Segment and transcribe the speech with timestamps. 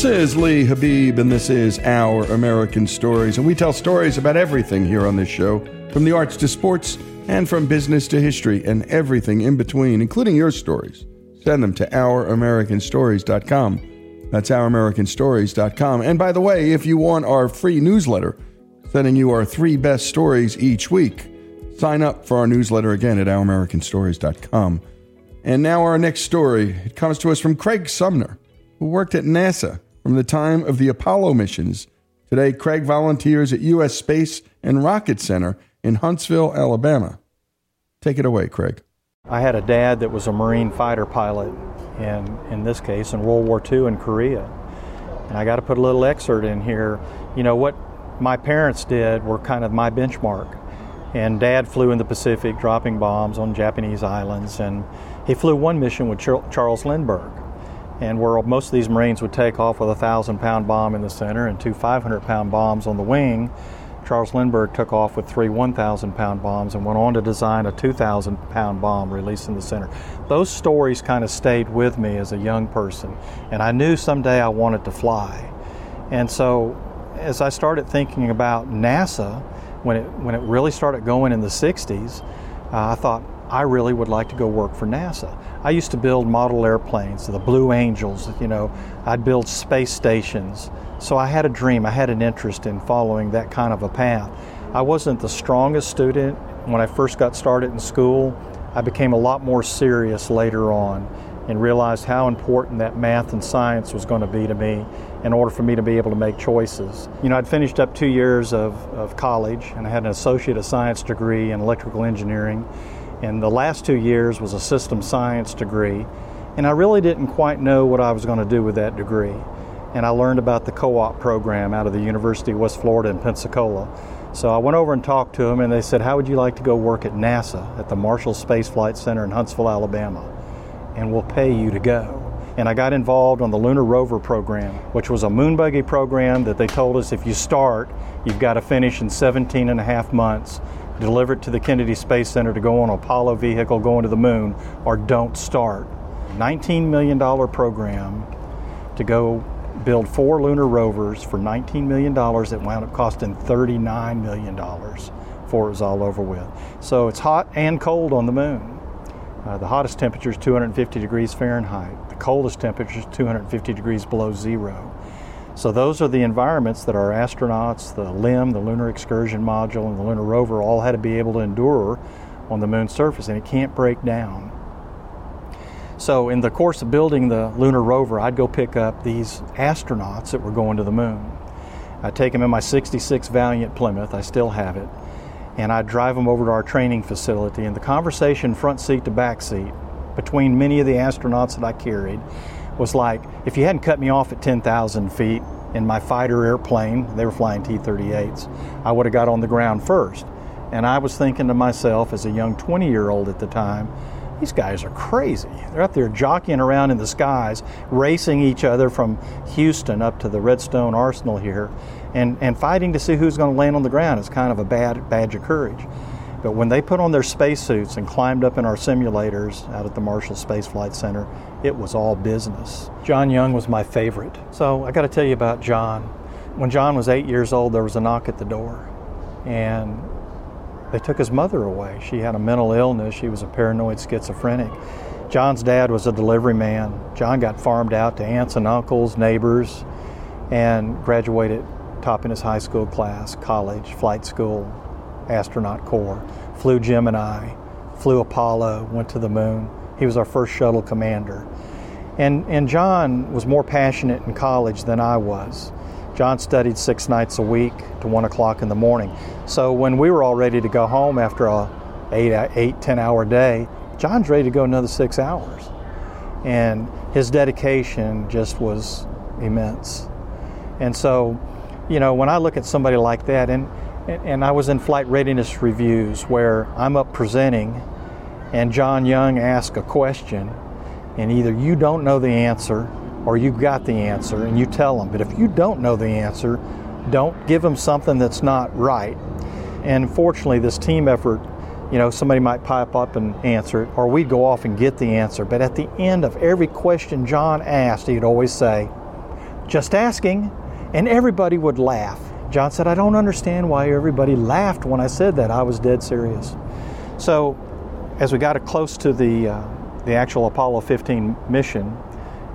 [0.00, 3.36] This is Lee Habeeb, and this is Our American Stories.
[3.36, 5.58] And we tell stories about everything here on this show
[5.92, 6.96] from the arts to sports,
[7.28, 11.04] and from business to history, and everything in between, including your stories.
[11.44, 14.28] Send them to OurAmericanStories.com.
[14.30, 16.00] That's OurAmericanStories.com.
[16.00, 18.38] And by the way, if you want our free newsletter,
[18.90, 21.26] sending you our three best stories each week,
[21.76, 24.80] sign up for our newsletter again at OurAmericanStories.com.
[25.44, 26.70] And now our next story.
[26.86, 28.38] It comes to us from Craig Sumner,
[28.78, 31.86] who worked at NASA from the time of the Apollo missions.
[32.28, 33.94] Today, Craig volunteers at U.S.
[33.94, 37.18] Space and Rocket Center in Huntsville, Alabama.
[38.00, 38.82] Take it away, Craig.
[39.28, 41.52] I had a dad that was a Marine fighter pilot,
[41.98, 44.44] and in this case, in World War II in Korea.
[45.28, 46.98] And I got to put a little excerpt in here.
[47.36, 47.76] You know, what
[48.20, 50.56] my parents did were kind of my benchmark.
[51.14, 54.84] And dad flew in the Pacific dropping bombs on Japanese islands, and
[55.26, 57.32] he flew one mission with Charles Lindbergh,
[58.00, 61.02] and where most of these Marines would take off with a thousand pound bomb in
[61.02, 63.50] the center and two 500 pound bombs on the wing,
[64.06, 67.72] Charles Lindbergh took off with three 1,000 pound bombs and went on to design a
[67.72, 69.88] 2,000 pound bomb released in the center.
[70.28, 73.16] Those stories kind of stayed with me as a young person,
[73.52, 75.48] and I knew someday I wanted to fly.
[76.10, 76.76] And so,
[77.16, 79.42] as I started thinking about NASA,
[79.84, 82.24] when it, when it really started going in the 60s,
[82.72, 85.36] uh, I thought, I really would like to go work for NASA.
[85.64, 88.70] I used to build model airplanes, the Blue Angels, you know,
[89.04, 90.70] I'd build space stations.
[91.00, 93.88] So I had a dream, I had an interest in following that kind of a
[93.88, 94.30] path.
[94.72, 98.38] I wasn't the strongest student when I first got started in school.
[98.74, 101.08] I became a lot more serious later on
[101.48, 104.86] and realized how important that math and science was going to be to me
[105.24, 107.08] in order for me to be able to make choices.
[107.24, 110.56] You know, I'd finished up two years of, of college and I had an Associate
[110.56, 112.64] of Science degree in electrical engineering
[113.22, 116.06] and the last two years was a system science degree.
[116.56, 119.34] And I really didn't quite know what I was going to do with that degree.
[119.94, 123.10] And I learned about the co op program out of the University of West Florida
[123.10, 123.88] in Pensacola.
[124.32, 126.56] So I went over and talked to them, and they said, How would you like
[126.56, 130.22] to go work at NASA at the Marshall Space Flight Center in Huntsville, Alabama?
[130.96, 132.16] And we'll pay you to go.
[132.56, 136.44] And I got involved on the Lunar Rover program, which was a moon buggy program
[136.44, 137.90] that they told us if you start,
[138.24, 140.60] you've got to finish in 17 and a half months
[141.00, 144.16] deliver it to the Kennedy Space Center to go on Apollo vehicle going to the
[144.16, 145.88] moon, or don't start.
[146.36, 147.18] $19 million
[147.48, 148.24] program
[148.96, 149.38] to go
[149.84, 154.54] build four lunar rovers for $19 million that wound up costing $39 million
[155.42, 156.46] before it was all over with.
[156.80, 158.78] So it's hot and cold on the moon.
[159.44, 162.10] Uh, the hottest temperature is 250 degrees Fahrenheit.
[162.10, 164.94] The coldest temperature is 250 degrees below zero.
[165.60, 169.98] So those are the environments that our astronauts, the LEM, the Lunar Excursion Module, and
[169.98, 171.98] the Lunar Rover all had to be able to endure
[172.48, 174.50] on the moon's surface, and it can't break down.
[175.98, 180.30] So in the course of building the Lunar Rover, I'd go pick up these astronauts
[180.30, 181.30] that were going to the moon.
[182.02, 184.88] I'd take them in my 66 Valiant Plymouth, I still have it,
[185.58, 189.10] and I'd drive them over to our training facility, and the conversation front seat to
[189.10, 189.74] back seat
[190.16, 192.20] between many of the astronauts that I carried
[192.80, 195.42] was like if you hadn't cut me off at 10,000 feet
[195.74, 198.48] in my fighter airplane, they were flying T 38s,
[198.84, 200.26] I would have got on the ground first.
[200.72, 203.88] And I was thinking to myself as a young 20 year old at the time,
[204.40, 205.48] these guys are crazy.
[205.72, 209.18] They're up there jockeying around in the skies, racing each other from
[209.54, 211.70] Houston up to the Redstone Arsenal here,
[212.14, 214.18] and, and fighting to see who's going to land on the ground.
[214.18, 215.86] It's kind of a bad badge of courage.
[216.42, 219.94] But when they put on their spacesuits and climbed up in our simulators out at
[219.94, 221.26] the Marshall Space Flight Center,
[221.62, 222.90] it was all business.
[223.04, 224.36] John Young was my favorite.
[224.50, 226.02] So I got to tell you about John.
[226.56, 228.88] When John was eight years old, there was a knock at the door,
[229.44, 230.02] and
[230.92, 232.00] they took his mother away.
[232.02, 234.72] She had a mental illness, she was a paranoid schizophrenic.
[235.28, 236.98] John's dad was a delivery man.
[237.14, 239.84] John got farmed out to aunts and uncles, neighbors,
[240.50, 241.64] and graduated
[242.02, 244.64] top in his high school class, college, flight school,
[245.30, 246.22] astronaut corps,
[246.56, 247.54] flew Gemini,
[247.96, 249.70] flew Apollo, went to the moon.
[249.98, 251.46] He was our first shuttle commander.
[252.18, 255.72] And, and John was more passionate in college than I was.
[256.14, 259.14] John studied six nights a week to one o'clock in the morning.
[259.46, 261.70] So when we were all ready to go home after a
[262.12, 265.70] eight, eight, ten hour day, John's ready to go another six hours.
[266.44, 269.06] And his dedication just was
[269.40, 270.08] immense.
[270.80, 271.38] And so,
[271.88, 273.68] you know, when I look at somebody like that, and
[274.08, 277.80] and I was in flight readiness reviews where I'm up presenting
[278.52, 280.50] and John Young asks a question
[281.18, 282.88] and either you don't know the answer
[283.26, 285.10] or you've got the answer and you tell them.
[285.10, 286.58] But if you don't know the answer,
[287.10, 289.16] don't give them something that's not right.
[289.84, 291.40] And fortunately, this team effort,
[291.92, 294.98] you know, somebody might pipe up and answer it, or we'd go off and get
[294.98, 295.44] the answer.
[295.44, 298.88] But at the end of every question John asked, he'd always say,
[299.66, 300.50] just asking.
[300.92, 302.29] And everybody would laugh.
[302.50, 305.52] John said, I don't understand why everybody laughed when I said that.
[305.52, 306.56] I was dead serious.
[307.16, 307.56] So,
[308.18, 311.96] as we got close to the, uh, the actual Apollo 15 mission,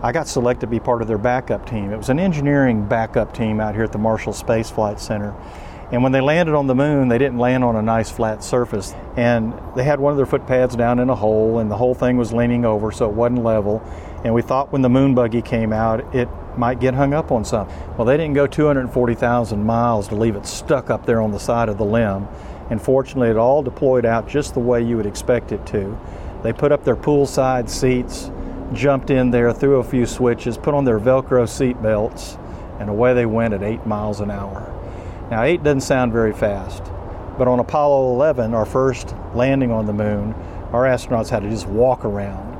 [0.03, 1.92] I got selected to be part of their backup team.
[1.92, 5.33] It was an engineering backup team out here at the Marshall Space Flight Center.
[5.91, 8.93] And when they landed on the moon, they didn't land on a nice flat surface.
[9.15, 11.93] And they had one of their foot pads down in a hole, and the whole
[11.93, 13.83] thing was leaning over, so it wasn't level.
[14.23, 16.27] And we thought when the moon buggy came out, it
[16.57, 17.75] might get hung up on something.
[17.95, 21.69] Well, they didn't go 240,000 miles to leave it stuck up there on the side
[21.69, 22.27] of the LEM.
[22.71, 25.97] And fortunately, it all deployed out just the way you would expect it to.
[26.41, 28.31] They put up their poolside seats,
[28.73, 32.39] jumped in there, threw a few switches, put on their Velcro seat belts,
[32.79, 34.75] and away they went at eight miles an hour.
[35.31, 36.83] Now, eight doesn't sound very fast,
[37.38, 40.33] but on Apollo 11, our first landing on the moon,
[40.72, 42.54] our astronauts had to just walk around.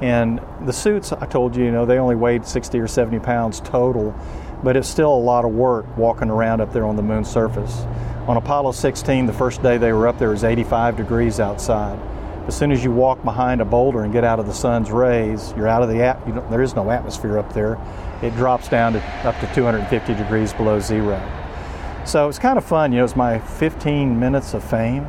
[0.00, 3.60] And the suits, I told you, you know, they only weighed 60 or 70 pounds
[3.60, 4.14] total,
[4.62, 7.84] but it's still a lot of work walking around up there on the moon's surface.
[8.26, 11.98] On Apollo 16, the first day they were up there, was 85 degrees outside.
[12.46, 15.52] As soon as you walk behind a boulder and get out of the sun's rays,
[15.56, 17.76] you're out of the at- there is no atmosphere up there.
[18.22, 21.20] It drops down to up to 250 degrees below zero.
[22.06, 22.92] So it's kind of fun.
[22.92, 25.04] You know, it's my 15 minutes of fame,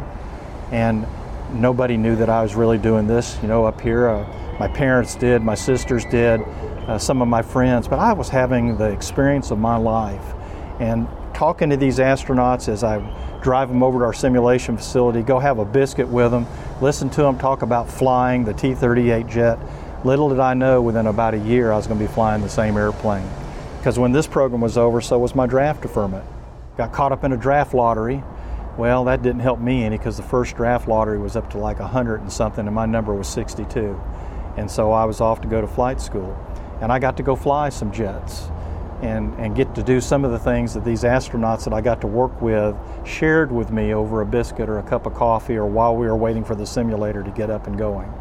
[0.71, 1.05] and
[1.53, 3.37] nobody knew that I was really doing this.
[3.43, 7.43] You know, up here, uh, my parents did, my sisters did, uh, some of my
[7.43, 10.33] friends, but I was having the experience of my life.
[10.79, 12.97] And talking to these astronauts as I
[13.43, 16.47] drive them over to our simulation facility, go have a biscuit with them,
[16.81, 19.59] listen to them talk about flying the T 38 jet.
[20.03, 22.49] Little did I know within about a year I was going to be flying the
[22.49, 23.29] same airplane.
[23.77, 26.25] Because when this program was over, so was my draft deferment
[26.77, 28.23] got caught up in a draft lottery.
[28.77, 31.79] Well, that didn't help me any because the first draft lottery was up to like
[31.79, 33.99] 100 and something, and my number was 62.
[34.55, 36.37] And so I was off to go to flight school.
[36.79, 38.49] And I got to go fly some jets
[39.01, 42.01] and, and get to do some of the things that these astronauts that I got
[42.01, 42.75] to work with
[43.05, 46.15] shared with me over a biscuit or a cup of coffee or while we were
[46.15, 48.11] waiting for the simulator to get up and going.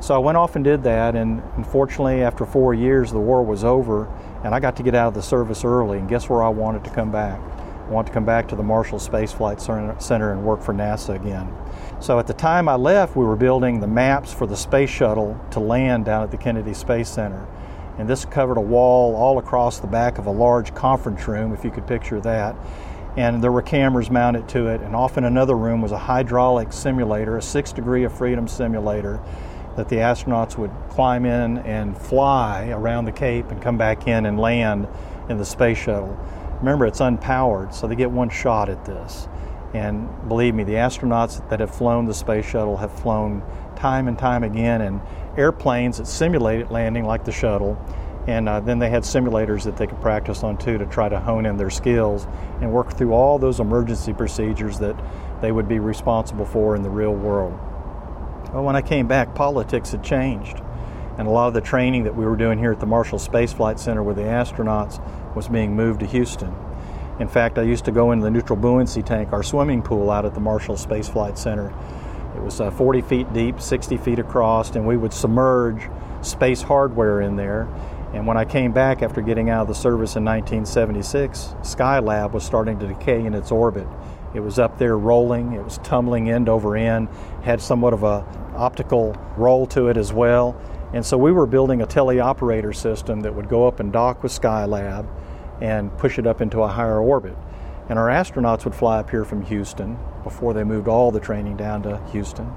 [0.00, 3.62] So I went off and did that, and unfortunately, after four years, the war was
[3.62, 4.12] over,
[4.42, 5.98] and I got to get out of the service early.
[5.98, 7.40] And guess where I wanted to come back?
[7.92, 11.52] Want to come back to the Marshall Space Flight Center and work for NASA again.
[12.00, 15.38] So at the time I left, we were building the maps for the space shuttle
[15.52, 17.46] to land down at the Kennedy Space Center.
[17.98, 21.64] And this covered a wall all across the back of a large conference room, if
[21.64, 22.56] you could picture that.
[23.16, 24.80] And there were cameras mounted to it.
[24.80, 29.20] And off in another room was a hydraulic simulator, a six degree of freedom simulator
[29.76, 34.26] that the astronauts would climb in and fly around the Cape and come back in
[34.26, 34.88] and land
[35.28, 36.18] in the space shuttle.
[36.62, 39.26] Remember, it's unpowered, so they get one shot at this.
[39.74, 43.42] And believe me, the astronauts that have flown the space shuttle have flown
[43.74, 45.00] time and time again in
[45.36, 47.76] airplanes that simulated landing like the shuttle.
[48.28, 51.18] And uh, then they had simulators that they could practice on too to try to
[51.18, 52.28] hone in their skills
[52.60, 54.94] and work through all those emergency procedures that
[55.40, 57.58] they would be responsible for in the real world.
[58.52, 60.62] Well, when I came back, politics had changed.
[61.18, 63.52] And a lot of the training that we were doing here at the Marshall Space
[63.52, 65.02] Flight Center with the astronauts
[65.34, 66.54] was being moved to Houston.
[67.18, 70.24] In fact, I used to go into the neutral buoyancy tank, our swimming pool out
[70.24, 71.72] at the Marshall Space Flight Center.
[72.36, 75.88] It was uh, 40 feet deep, 60 feet across, and we would submerge
[76.22, 77.68] space hardware in there.
[78.14, 82.44] And when I came back after getting out of the service in 1976, Skylab was
[82.44, 83.86] starting to decay in its orbit.
[84.34, 87.08] It was up there rolling, it was tumbling end over end,
[87.42, 88.24] had somewhat of a
[88.56, 90.60] optical roll to it as well.
[90.92, 94.32] And so we were building a teleoperator system that would go up and dock with
[94.32, 95.06] Skylab
[95.60, 97.36] and push it up into a higher orbit.
[97.88, 101.56] And our astronauts would fly up here from Houston before they moved all the training
[101.56, 102.52] down to Houston.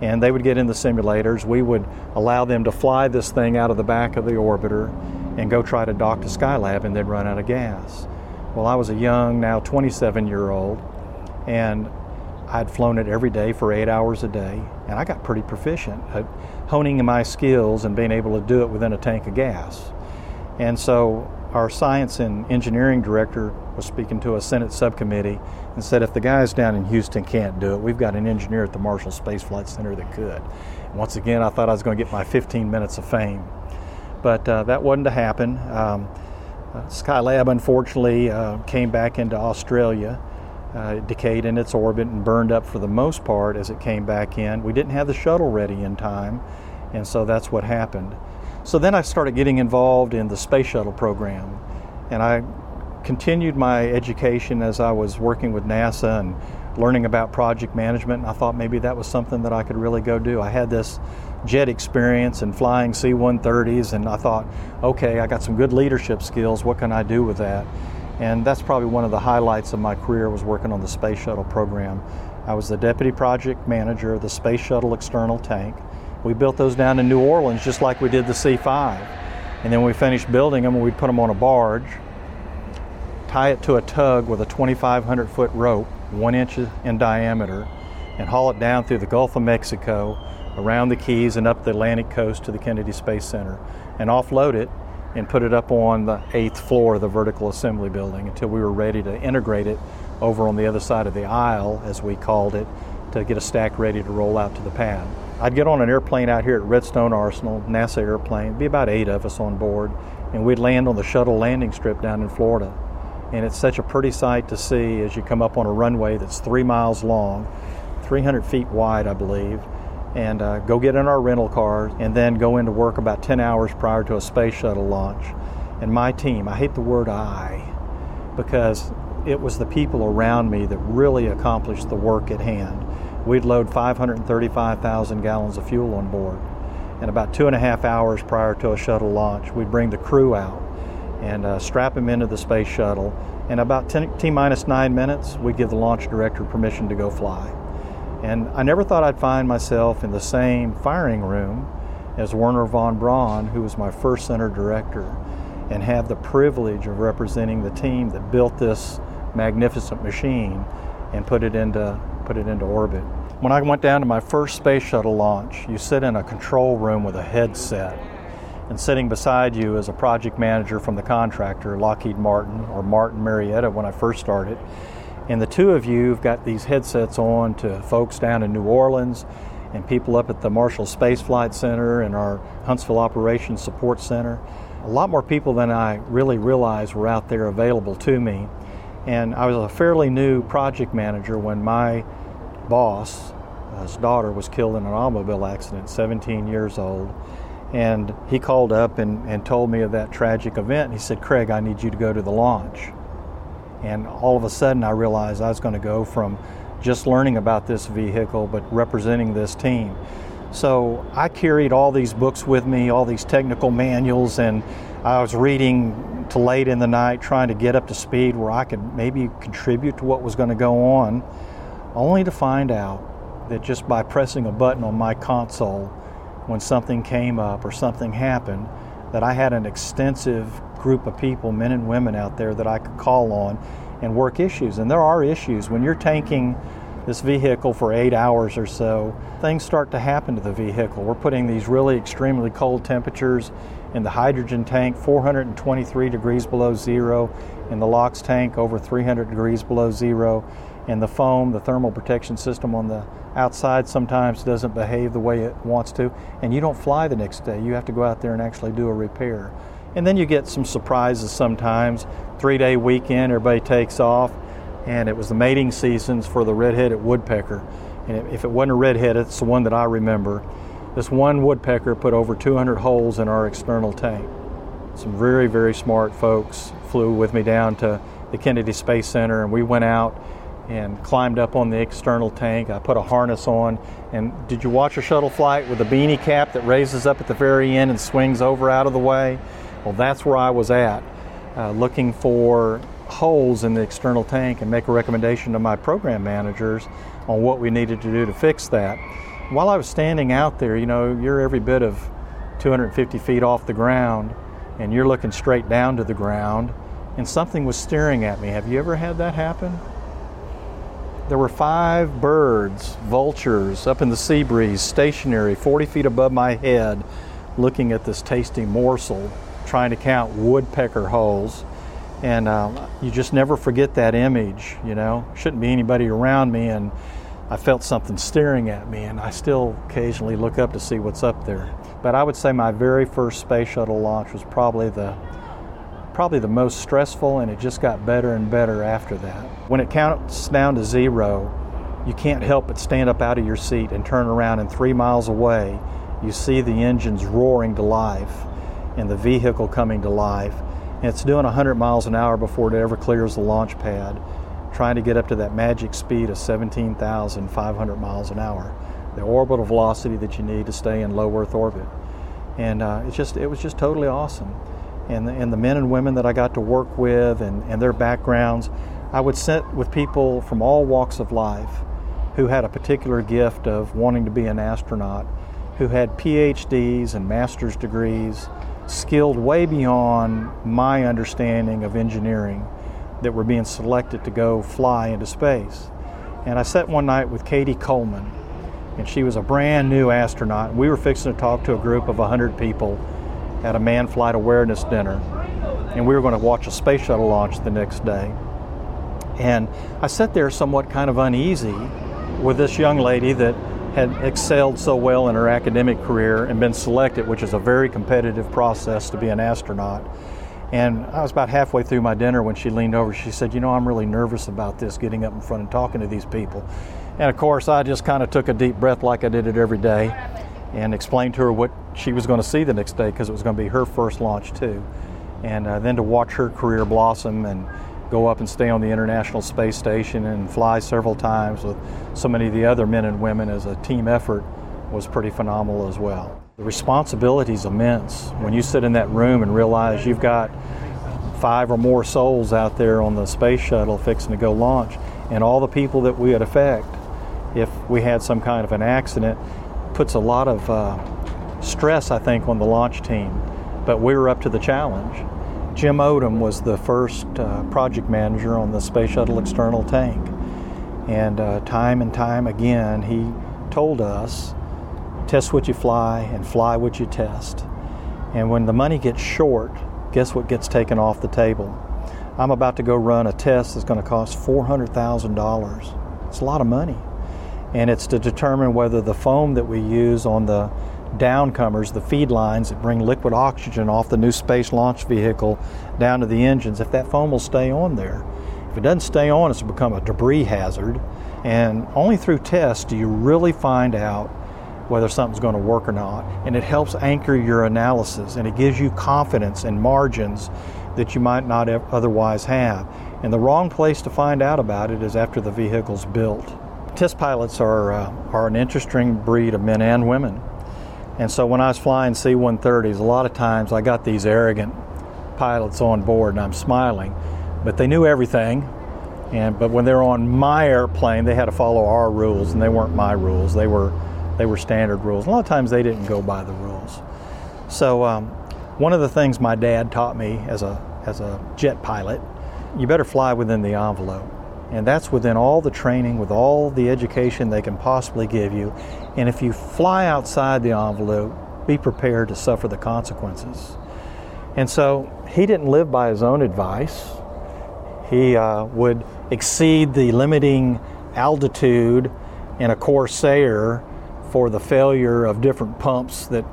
[0.00, 1.44] And they would get in the simulators.
[1.44, 4.88] We would allow them to fly this thing out of the back of the orbiter
[5.38, 8.06] and go try to dock to Skylab and then run out of gas.
[8.54, 10.82] Well, I was a young, now 27 year old,
[11.46, 11.88] and
[12.48, 16.02] I'd flown it every day for eight hours a day, and I got pretty proficient
[16.14, 16.26] at
[16.68, 19.90] honing my skills and being able to do it within a tank of gas.
[20.58, 25.40] And so our science and engineering director was speaking to a Senate subcommittee
[25.74, 28.64] and said, if the guys down in Houston can't do it, we've got an engineer
[28.64, 30.42] at the Marshall Space Flight Center that could.
[30.42, 33.42] And once again, I thought I was going to get my 15 minutes of fame.
[34.22, 35.56] But uh, that wasn't to happen.
[35.70, 36.08] Um,
[36.74, 40.20] uh, Skylab, unfortunately, uh, came back into Australia
[40.74, 44.04] uh, decayed in its orbit and burned up for the most part as it came
[44.04, 44.62] back in.
[44.62, 46.40] We didn't have the shuttle ready in time,
[46.92, 48.14] and so that's what happened.
[48.64, 51.58] So then I started getting involved in the space shuttle program,
[52.10, 52.42] and I
[53.04, 56.36] continued my education as I was working with NASA and
[56.78, 58.22] learning about project management.
[58.22, 60.40] And I thought maybe that was something that I could really go do.
[60.40, 61.00] I had this
[61.46, 64.46] jet experience and flying C 130s, and I thought,
[64.82, 66.64] okay, I got some good leadership skills.
[66.64, 67.66] What can I do with that?
[68.18, 71.18] And that's probably one of the highlights of my career was working on the space
[71.18, 72.02] shuttle program.
[72.46, 75.76] I was the deputy project manager of the space shuttle external tank.
[76.24, 78.96] We built those down in New Orleans just like we did the C5.
[79.62, 81.86] And then we finished building them, we'd put them on a barge,
[83.28, 87.68] tie it to a tug with a 2,500 foot rope, one inch in diameter,
[88.18, 90.18] and haul it down through the Gulf of Mexico,
[90.56, 93.58] around the Keys, and up the Atlantic coast to the Kennedy Space Center,
[93.98, 94.68] and offload it
[95.14, 98.60] and put it up on the eighth floor of the vertical assembly building until we
[98.60, 99.78] were ready to integrate it
[100.20, 102.66] over on the other side of the aisle, as we called it,
[103.12, 105.06] to get a stack ready to roll out to the pad.
[105.40, 109.08] I'd get on an airplane out here at Redstone Arsenal, NASA airplane, be about eight
[109.08, 109.92] of us on board,
[110.32, 112.72] and we'd land on the shuttle landing strip down in Florida.
[113.32, 116.18] And it's such a pretty sight to see as you come up on a runway
[116.18, 117.46] that's three miles long,
[118.02, 119.60] 300 feet wide, I believe,
[120.14, 123.40] and uh, go get in our rental car and then go into work about 10
[123.40, 125.24] hours prior to a space shuttle launch.
[125.80, 127.74] And my team, I hate the word I
[128.36, 128.92] because
[129.26, 132.86] it was the people around me that really accomplished the work at hand.
[133.26, 136.38] We'd load 535,000 gallons of fuel on board.
[137.00, 139.98] And about two and a half hours prior to a shuttle launch, we'd bring the
[139.98, 140.62] crew out
[141.20, 143.12] and uh, strap them into the space shuttle.
[143.48, 147.10] And about 10 T minus nine minutes, we'd give the launch director permission to go
[147.10, 147.57] fly.
[148.22, 151.66] And I never thought I'd find myself in the same firing room
[152.16, 155.16] as Wernher von Braun, who was my first center director,
[155.70, 159.00] and have the privilege of representing the team that built this
[159.34, 160.64] magnificent machine
[161.12, 163.02] and put it into put it into orbit.
[163.40, 166.76] When I went down to my first space shuttle launch, you sit in a control
[166.76, 167.98] room with a headset,
[168.68, 173.22] and sitting beside you is a project manager from the contractor, Lockheed Martin or Martin
[173.22, 174.58] Marietta when I first started.
[175.28, 178.62] And the two of you have got these headsets on to folks down in New
[178.62, 179.26] Orleans
[179.74, 184.40] and people up at the Marshall Space Flight Center and our Huntsville Operations Support Center.
[184.84, 188.48] A lot more people than I really realized were out there available to me.
[189.06, 192.04] And I was a fairly new project manager when my
[192.70, 193.34] boss,
[193.82, 197.14] his daughter, was killed in an automobile accident, 17 years old.
[197.74, 200.94] And he called up and, and told me of that tragic event.
[200.94, 202.92] He said, Craig, I need you to go to the launch.
[203.82, 206.38] And all of a sudden, I realized I was going to go from
[206.80, 209.96] just learning about this vehicle, but representing this team.
[210.50, 214.62] So I carried all these books with me, all these technical manuals, and
[215.04, 218.50] I was reading to late in the night trying to get up to speed where
[218.50, 221.22] I could maybe contribute to what was going to go on,
[221.94, 225.86] only to find out that just by pressing a button on my console
[226.46, 228.68] when something came up or something happened,
[229.12, 232.78] that I had an extensive group of people, men and women out there that I
[232.78, 233.58] could call on
[234.02, 234.78] and work issues.
[234.78, 235.68] And there are issues.
[235.70, 236.56] When you're tanking
[237.06, 241.02] this vehicle for eight hours or so, things start to happen to the vehicle.
[241.02, 243.50] We're putting these really extremely cold temperatures
[243.94, 247.34] in the hydrogen tank, 423 degrees below zero,
[247.70, 250.44] in the LOX tank, over 300 degrees below zero.
[250.86, 253.04] And the foam, the thermal protection system on the
[253.34, 257.44] outside sometimes doesn't behave the way it wants to, and you don't fly the next
[257.44, 257.62] day.
[257.62, 259.52] You have to go out there and actually do a repair.
[259.94, 262.06] And then you get some surprises sometimes.
[262.38, 264.32] Three day weekend, everybody takes off,
[264.86, 267.66] and it was the mating seasons for the red-headed woodpecker.
[268.06, 270.42] And if it wasn't a redhead, it's the one that I remember.
[270.94, 274.28] This one woodpecker put over 200 holes in our external tank.
[274.94, 278.00] Some very, very smart folks flew with me down to
[278.32, 280.20] the Kennedy Space Center, and we went out
[280.68, 282.68] and climbed up on the external tank.
[282.68, 283.78] I put a harness on.
[284.12, 287.26] And did you watch a shuttle flight with a beanie cap that raises up at
[287.26, 289.38] the very end and swings over out of the way?
[289.88, 291.02] Well, that's where I was at,
[291.56, 296.22] uh, looking for holes in the external tank and make a recommendation to my program
[296.22, 296.86] managers
[297.26, 298.98] on what we needed to do to fix that.
[299.48, 301.98] While I was standing out there, you know, you're every bit of
[302.58, 304.34] 250 feet off the ground
[304.78, 306.70] and you're looking straight down to the ground
[307.16, 308.48] and something was staring at me.
[308.48, 309.72] Have you ever had that happen?
[311.30, 316.56] There were five birds, vultures, up in the sea breeze, stationary, 40 feet above my
[316.56, 317.02] head,
[317.56, 319.32] looking at this tasty morsel
[319.68, 321.64] trying to count woodpecker holes.
[322.22, 325.24] And uh, you just never forget that image, you know.
[325.36, 326.90] Shouldn't be anybody around me, and
[327.48, 331.22] I felt something staring at me, and I still occasionally look up to see what's
[331.22, 331.72] up there.
[332.02, 335.14] But I would say my very first space shuttle launch was probably the
[336.12, 339.44] probably the most stressful, and it just got better and better after that.
[339.68, 341.54] When it counts down to zero,
[342.04, 344.92] you can't help but stand up out of your seat and turn around, and three
[344.92, 345.78] miles away,
[346.24, 348.47] you see the engines roaring to life
[348.98, 350.54] and the vehicle coming to life.
[350.96, 354.20] And it's doing 100 miles an hour before it ever clears the launch pad,
[354.74, 358.74] trying to get up to that magic speed of 17,500 miles an hour.
[359.14, 361.86] the orbital velocity that you need to stay in low Earth orbit.
[362.56, 364.54] And uh, it's just, it was just totally awesome.
[365.08, 367.80] And the, and the men and women that I got to work with and, and
[367.80, 368.68] their backgrounds,
[369.12, 371.70] I would sit with people from all walks of life
[372.36, 375.26] who had a particular gift of wanting to be an astronaut,
[375.78, 378.48] who had PhDs and master's degrees,
[378.88, 382.66] skilled way beyond my understanding of engineering,
[383.22, 385.90] that were being selected to go fly into space.
[386.46, 388.30] And I sat one night with Cady Coleman,
[388.96, 390.74] and she was a brand new astronaut.
[390.74, 392.98] We were fixing to talk to a group of 100 people
[393.64, 395.20] at a manned flight awareness dinner,
[395.94, 398.32] and we were going to watch a space shuttle launch the next day.
[399.38, 399.68] And
[400.00, 401.74] I sat there somewhat kind of uneasy
[402.40, 403.54] with this young lady that
[403.98, 407.88] had excelled so well in her academic career and been selected, which is a very
[407.88, 410.08] competitive process to be an astronaut.
[410.70, 413.12] And I was about halfway through my dinner when she leaned over.
[413.12, 416.00] She said, You know, I'm really nervous about this, getting up in front and talking
[416.00, 416.64] to these people.
[417.18, 419.56] And of course, I just kind of took a deep breath like I did it
[419.56, 420.14] every day
[420.74, 423.32] and explained to her what she was going to see the next day because it
[423.32, 424.80] was going to be her first launch, too.
[425.42, 427.66] And uh, then to watch her career blossom and
[428.10, 431.76] go up and stay on the International Space Station and fly several times with
[432.14, 434.42] so many of the other men and women as a team effort
[434.90, 436.42] was pretty phenomenal as well.
[436.56, 440.50] The responsibility is immense when you sit in that room and realize you've got
[441.40, 444.96] five or more souls out there on the space shuttle fixing to go launch,
[445.30, 446.86] and all the people that we would affect
[447.54, 449.38] if we had some kind of an accident
[449.94, 453.30] puts a lot of uh, stress, I think, on the launch team.
[453.86, 455.16] But we were up to the challenge.
[455.78, 460.28] Jim Odom was the first uh, project manager on the Space Shuttle external tank.
[461.06, 463.32] And uh, time and time again, he
[463.70, 464.54] told us
[465.28, 467.64] test what you fly and fly what you test.
[468.34, 469.70] And when the money gets short,
[470.10, 471.72] guess what gets taken off the table?
[472.38, 476.26] I'm about to go run a test that's going to cost $400,000.
[476.26, 476.98] It's a lot of money.
[477.72, 480.72] And it's to determine whether the foam that we use on the
[481.16, 485.58] downcomers, the feed lines that bring liquid oxygen off the new space launch vehicle
[485.98, 488.24] down to the engines, if that foam will stay on there.
[488.70, 491.00] If it doesn't stay on, it's become a debris hazard.
[491.44, 494.28] And only through tests do you really find out
[494.88, 496.24] whether something's going to work or not.
[496.46, 500.50] And it helps anchor your analysis and it gives you confidence and margins
[500.96, 502.88] that you might not otherwise have.
[503.22, 506.56] And the wrong place to find out about it is after the vehicle's built.
[506.96, 510.40] Test pilots are, uh, are an interesting breed of men and women.
[511.18, 514.24] And so when I was flying C 130s, a lot of times I got these
[514.24, 514.72] arrogant
[515.36, 517.14] pilots on board and I'm smiling,
[517.64, 518.62] but they knew everything.
[519.32, 522.70] And, but when they're on my airplane, they had to follow our rules, and they
[522.70, 523.52] weren't my rules.
[523.52, 523.92] They were
[524.38, 525.26] they were standard rules.
[525.26, 527.00] A lot of times they didn't go by the rules.
[527.68, 528.26] So um,
[528.78, 532.20] one of the things my dad taught me as a as a jet pilot,
[532.78, 534.24] you better fly within the envelope.
[534.70, 538.74] And that's within all the training, with all the education they can possibly give you.
[539.18, 543.76] And if you fly outside the envelope, be prepared to suffer the consequences.
[544.54, 547.10] And so he didn't live by his own advice.
[548.10, 550.78] He uh, would exceed the limiting
[551.14, 552.12] altitude
[552.60, 553.82] in a Corsair
[554.30, 556.44] for the failure of different pumps that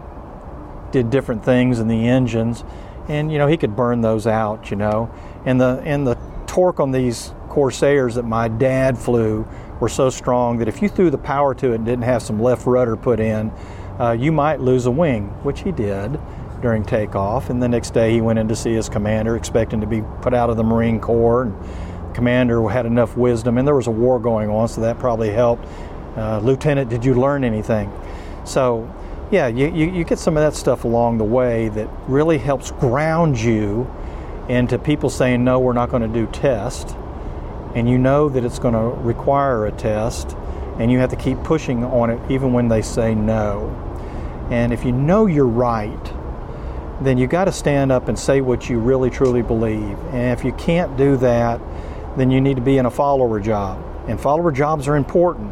[0.91, 2.63] did different things in the engines
[3.07, 5.13] and you know he could burn those out you know
[5.45, 6.15] and the and the
[6.47, 9.45] torque on these corsairs that my dad flew
[9.79, 12.41] were so strong that if you threw the power to it and didn't have some
[12.41, 13.51] left rudder put in
[13.99, 16.19] uh, you might lose a wing which he did
[16.61, 19.87] during takeoff and the next day he went in to see his commander expecting to
[19.87, 21.53] be put out of the marine corps and
[22.09, 25.29] the commander had enough wisdom and there was a war going on so that probably
[25.29, 25.67] helped
[26.15, 27.91] uh, Lieutenant, did you learn anything?
[28.45, 28.89] So,
[29.31, 32.71] yeah, you, you, you, get some of that stuff along the way that really helps
[32.71, 33.89] ground you
[34.47, 36.95] into people saying, no, we're not going to do test.
[37.75, 40.35] And you know that it's going to require a test,
[40.79, 43.69] and you have to keep pushing on it even when they say no.
[44.49, 46.13] And if you know you're right,
[47.01, 49.99] then you got to stand up and say what you really truly believe.
[50.13, 51.59] And if you can't do that,
[52.17, 53.83] then you need to be in a follower job.
[54.07, 55.51] And follower jobs are important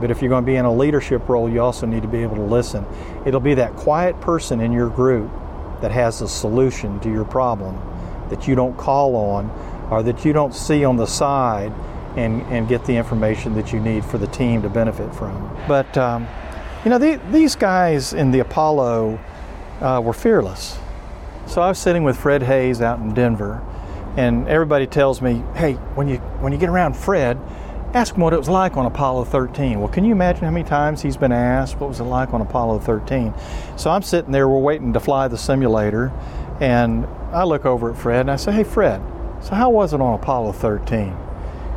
[0.00, 2.22] but if you're going to be in a leadership role, you also need to be
[2.22, 2.86] able to listen.
[3.26, 5.30] It'll be that quiet person in your group
[5.82, 7.78] that has a solution to your problem
[8.30, 9.48] that you don't call on
[9.90, 11.72] or that you don't see on the side
[12.16, 15.56] and, and get the information that you need for the team to benefit from.
[15.68, 16.26] But, um,
[16.84, 19.18] you know, the, these guys in the Apollo
[19.80, 20.78] uh, were fearless.
[21.46, 23.62] So I was sitting with Fred Haise out in Denver,
[24.16, 27.38] and everybody tells me, hey, when you, when you get around Fred,
[27.94, 29.80] ask him what it was like on Apollo 13.
[29.80, 32.40] Well, can you imagine how many times he's been asked what was it like on
[32.40, 33.34] Apollo 13?
[33.76, 36.12] So I'm sitting there, we're waiting to fly the simulator,
[36.60, 39.02] and I look over at Fred and I say, Hey, Fred,
[39.40, 41.16] so how was it on Apollo 13?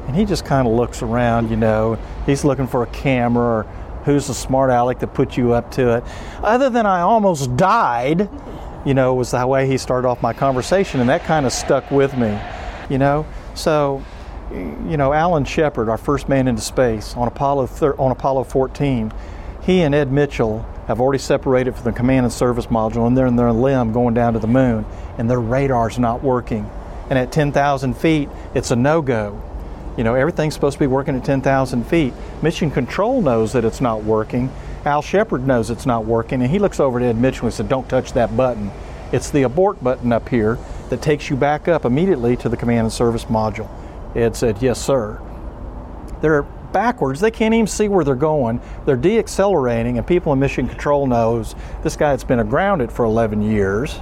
[0.08, 3.64] And he just kind of looks around, you know, he's looking for a camera or
[4.06, 6.04] who's the smart aleck that put you up to it?
[6.44, 8.30] Other than I almost died,
[8.86, 11.90] you know, was the way he started off my conversation, and that kind of stuck
[11.90, 12.38] with me,
[12.90, 13.26] you know.
[13.56, 14.04] So,
[14.52, 19.12] you know, Alan Shepard, our first man into space on Apollo thir- on Apollo 14,
[19.62, 23.26] he and Ed Mitchell have already separated from the command and service module, and they're
[23.26, 24.86] in their LEM going down to the moon,
[25.18, 26.70] and their radar's not working.
[27.10, 29.42] And at 10,000 feet, it's a no-go.
[29.98, 32.14] You know, everything's supposed to be working at 10,000 feet.
[32.42, 34.52] Mission Control knows that it's not working.
[34.86, 37.70] Al Shepard knows it's not working, and he looks over at Ed Mitchell and said,
[37.70, 38.72] Don't touch that button.
[39.12, 40.58] It's the abort button up here
[40.90, 43.70] that takes you back up immediately to the command and service module.
[44.16, 45.22] Ed said, Yes, sir.
[46.22, 47.20] They're backwards.
[47.20, 48.60] They can't even see where they're going.
[48.86, 53.44] They're deaccelerating, and people in mission control knows this guy that's been grounded for 11
[53.44, 54.00] years,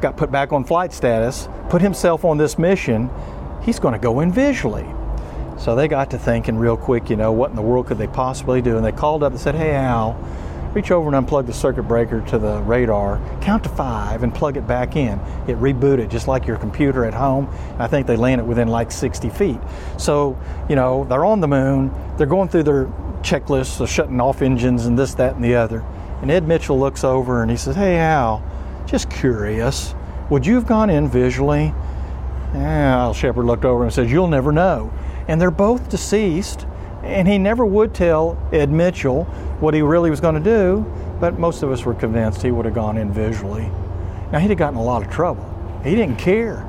[0.00, 3.10] got put back on flight status, put himself on this mission.
[3.62, 4.86] He's going to go in visually.
[5.58, 8.06] So they got to thinking real quick, you know, what in the world could they
[8.06, 8.76] possibly do?
[8.76, 10.16] And they called up and said, Hey, Al,
[10.72, 14.56] reach over and unplug the circuit breaker to the radar, count to five, and plug
[14.56, 15.18] it back in.
[15.48, 17.48] It rebooted just like your computer at home.
[17.78, 19.58] I think they landed within like 60 feet.
[19.98, 22.84] So, you know, they're on the moon, they're going through their
[23.22, 25.84] checklists of shutting off engines and this, that, and the other.
[26.22, 28.42] And Ed Mitchell looks over and he says, Hey, Al,
[28.88, 29.94] just curious,
[30.30, 31.72] would you have gone in visually?
[32.54, 34.92] Eh, Al Shepard looked over and said, You'll never know
[35.28, 36.66] and they're both deceased.
[37.04, 39.24] And he never would tell Ed Mitchell
[39.60, 40.84] what he really was going to do,
[41.20, 43.70] but most of us were convinced he would have gone in visually.
[44.32, 45.44] Now, he'd have gotten a lot of trouble.
[45.84, 46.66] He didn't care.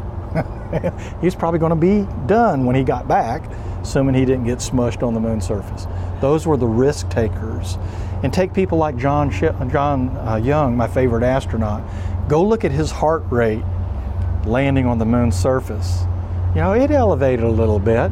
[1.22, 3.44] He's probably going to be done when he got back,
[3.82, 5.88] assuming he didn't get smushed on the moon surface.
[6.22, 7.78] Those were the risk takers.
[8.24, 11.84] And take people like John, John uh, Young, my favorite astronaut.
[12.28, 13.64] Go look at his heart rate
[14.46, 16.02] landing on the moon's surface.
[16.56, 18.12] You know, it elevated a little bit,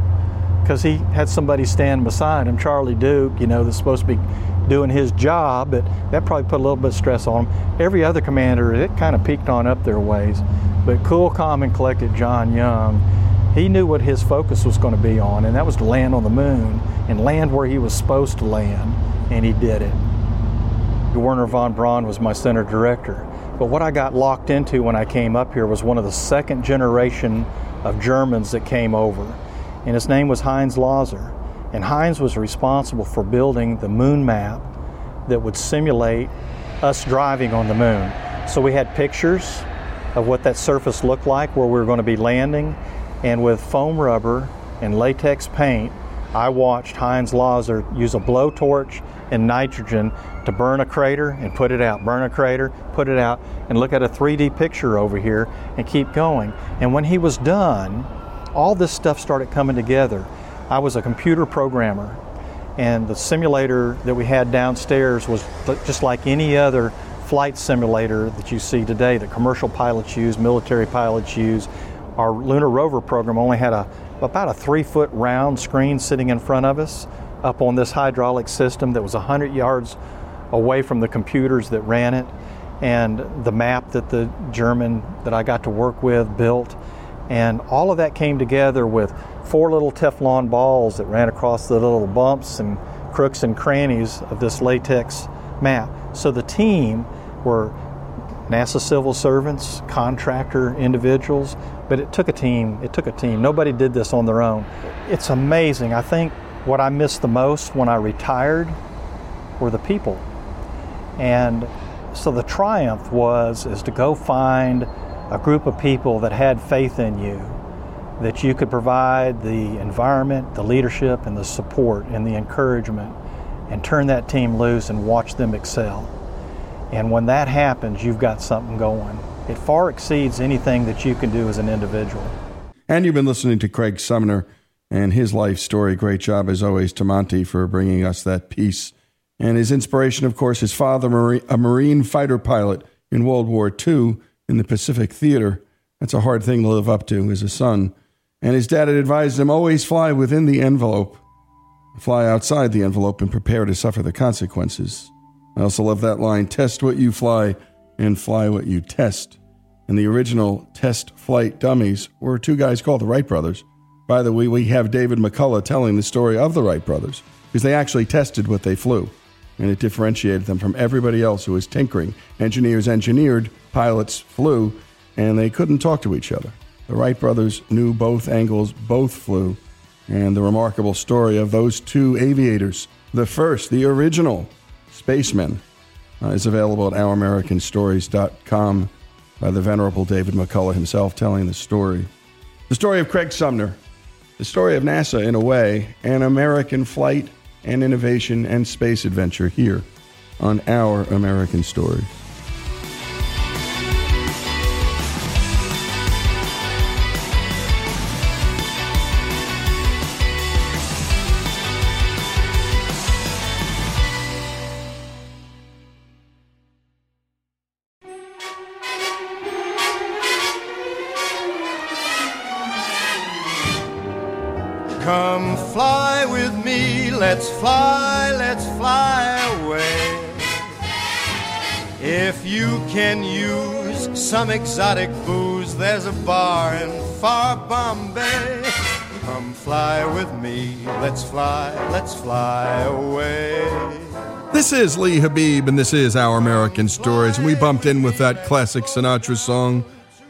[0.62, 4.20] because he had somebody stand beside him, Charlie Duke, you know, that's supposed to be
[4.67, 7.82] doing his job, but that probably put a little bit of stress on him.
[7.82, 10.41] Every other commander, it kind of peaked on up their ways.
[10.86, 13.02] But cool, calm, and collected John Young,
[13.56, 16.13] he knew what his focus was going to be on, and that was to land
[16.13, 18.93] on the moon and land where he was supposed to land,
[19.31, 19.93] and he did it.
[21.15, 23.25] Wernher von Braun was my center director.
[23.57, 26.11] But what I got locked into when I came up here was one of the
[26.11, 27.43] second generation
[27.83, 29.25] of Germans that came over
[29.87, 31.33] and his name was Heinz Lauser.
[31.71, 34.61] And Heinz was responsible for building the moon map
[35.29, 36.29] that would simulate
[36.81, 38.11] us driving on the moon.
[38.49, 39.61] So we had pictures
[40.13, 42.75] of what that surface looked like where we were going to be landing,
[43.23, 44.49] and with foam rubber
[44.81, 45.93] and latex paint,
[46.33, 50.11] I watched Heinz Lauser use a blowtorch and nitrogen
[50.45, 53.79] to burn a crater and put it out, burn a crater, put it out, and
[53.79, 56.53] look at a 3D picture over here and keep going.
[56.79, 58.05] And when he was done,
[58.53, 60.25] all this stuff started coming together.
[60.69, 62.15] I was a computer programmer,
[62.77, 65.43] and the simulator that we had downstairs was
[65.85, 66.91] just like any other
[67.25, 71.67] flight simulator that you see today that commercial pilots use, military pilots use.
[72.17, 73.87] Our lunar rover program only had a
[74.21, 77.05] about a three foot round screen sitting in front of us
[77.47, 79.97] up on this hydraulic system that was 100 yards
[80.51, 82.25] away from the computers that ran it
[82.81, 86.75] and the map that the German that I got to work with built
[87.29, 89.13] and all of that came together with
[89.45, 92.77] four little Teflon balls that ran across the little bumps and
[93.12, 95.27] crooks and crannies of this latex
[95.62, 95.89] map.
[96.15, 97.05] So the team
[97.43, 97.73] were
[98.49, 101.57] NASA civil servants, contractor individuals,
[101.89, 102.79] but it took a team.
[102.81, 103.41] It took a team.
[103.41, 104.65] Nobody did this on their own.
[105.10, 105.93] It's amazing.
[105.93, 106.31] I think
[106.67, 108.67] what I missed the most when I retired
[109.62, 110.15] were the people.
[111.17, 111.65] And
[112.13, 114.84] so the triumph was is to go find
[115.32, 117.38] a group of people that had faith in you,
[118.21, 123.15] that you could provide the environment, the leadership, and the support and the encouragement,
[123.69, 126.06] and turn that team loose and watch them excel.
[126.91, 129.17] And when that happens, you've got something going.
[129.47, 132.30] It far exceeds anything that you can do as an individual.
[132.89, 134.47] And you've been listening to Craig Sumner
[134.89, 135.95] and his life story.
[135.95, 138.93] Great job, as always, to Monty for bringing us that piece.
[139.39, 144.17] And his inspiration, of course, his father, a Marine fighter pilot in World War II,
[144.50, 145.63] in the Pacific Theater.
[146.00, 147.93] That's a hard thing to live up to as a son.
[148.41, 151.17] And his dad had advised him always fly within the envelope,
[152.00, 155.10] fly outside the envelope, and prepare to suffer the consequences.
[155.58, 157.56] I also love that line test what you fly
[157.97, 159.39] and fly what you test.
[159.88, 163.63] And the original test flight dummies were two guys called the Wright brothers.
[164.08, 167.62] By the way, we have David McCullough telling the story of the Wright brothers because
[167.62, 169.10] they actually tested what they flew
[169.60, 172.13] and it differentiated them from everybody else who was tinkering.
[172.39, 174.72] Engineers engineered, pilots flew,
[175.17, 176.52] and they couldn't talk to each other.
[176.88, 179.58] The Wright brothers knew both angles, both flew,
[180.08, 184.48] and the remarkable story of those two aviators, the first, the original
[184.91, 185.60] Spacemen,
[186.22, 188.89] uh, is available at OurAmericanStories.com
[189.39, 192.06] by the Venerable David McCullough himself telling the story.
[192.70, 193.76] The story of Craig Sumner,
[194.38, 197.28] the story of NASA in a way, and American flight
[197.63, 199.84] and innovation and space adventure here
[200.39, 202.04] on Our American Story.
[234.47, 238.62] Some exotic booze, there's a bar in far Bombay.
[239.23, 243.67] Come fly with me, let's fly, let's fly away.
[244.53, 247.38] This is Lee Habeeb, and this is Our American Stories.
[247.38, 249.83] We bumped in with that classic Sinatra song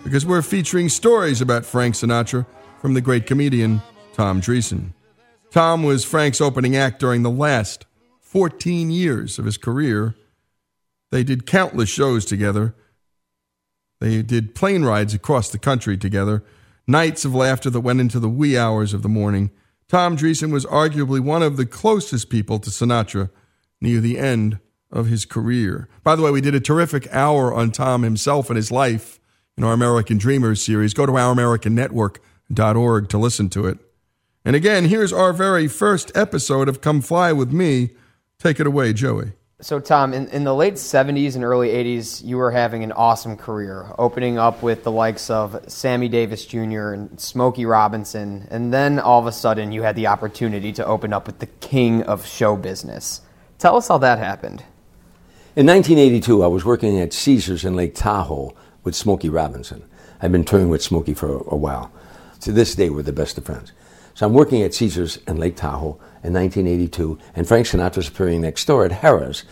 [0.03, 2.47] because we're featuring stories about Frank Sinatra
[2.81, 4.93] from the great comedian Tom Dreesen.
[5.51, 7.85] Tom was Frank's opening act during the last
[8.21, 10.15] 14 years of his career.
[11.11, 12.73] They did countless shows together.
[13.99, 16.43] They did plane rides across the country together,
[16.85, 19.51] nights of laughter that went into the wee hours of the morning.
[19.87, 23.29] Tom Dreesen was arguably one of the closest people to Sinatra
[23.81, 24.59] near the end
[24.91, 25.87] of his career.
[26.03, 29.19] By the way, we did a terrific hour on Tom himself and his life
[29.57, 30.93] in our American Dreamers series.
[30.93, 33.79] Go to ouramericannetwork.org to listen to it.
[34.45, 37.91] And again, here's our very first episode of Come Fly With Me.
[38.39, 39.33] Take it away, Joey.
[39.59, 43.35] So, Tom, in, in the late 70s and early 80s, you were having an awesome
[43.35, 46.91] career, opening up with the likes of Sammy Davis Jr.
[46.91, 51.11] and Smokey Robinson, and then all of a sudden you had the opportunity to open
[51.11, 53.21] up with the king of show business.
[53.57, 54.63] Tell us how that happened.
[55.55, 59.83] In 1982, I was working at Caesars in Lake Tahoe with Smokey Robinson.
[60.21, 61.91] I've been touring with Smokey for a, while.
[62.41, 63.71] To this day, we're the best of friends.
[64.13, 68.65] So I'm working at Caesars in Lake Tahoe in 1982, and Frank Sinatra's appearing next
[68.65, 69.45] door at Harrah's,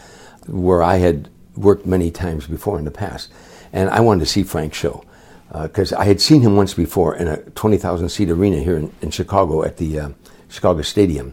[0.46, 3.32] where I had worked many times before in the past.
[3.72, 5.06] And I wanted to see Frank's show
[5.52, 8.92] because uh, I had seen him once before in a 20,000 seat arena here in,
[9.02, 10.10] in Chicago at the uh,
[10.50, 11.32] Chicago Stadium.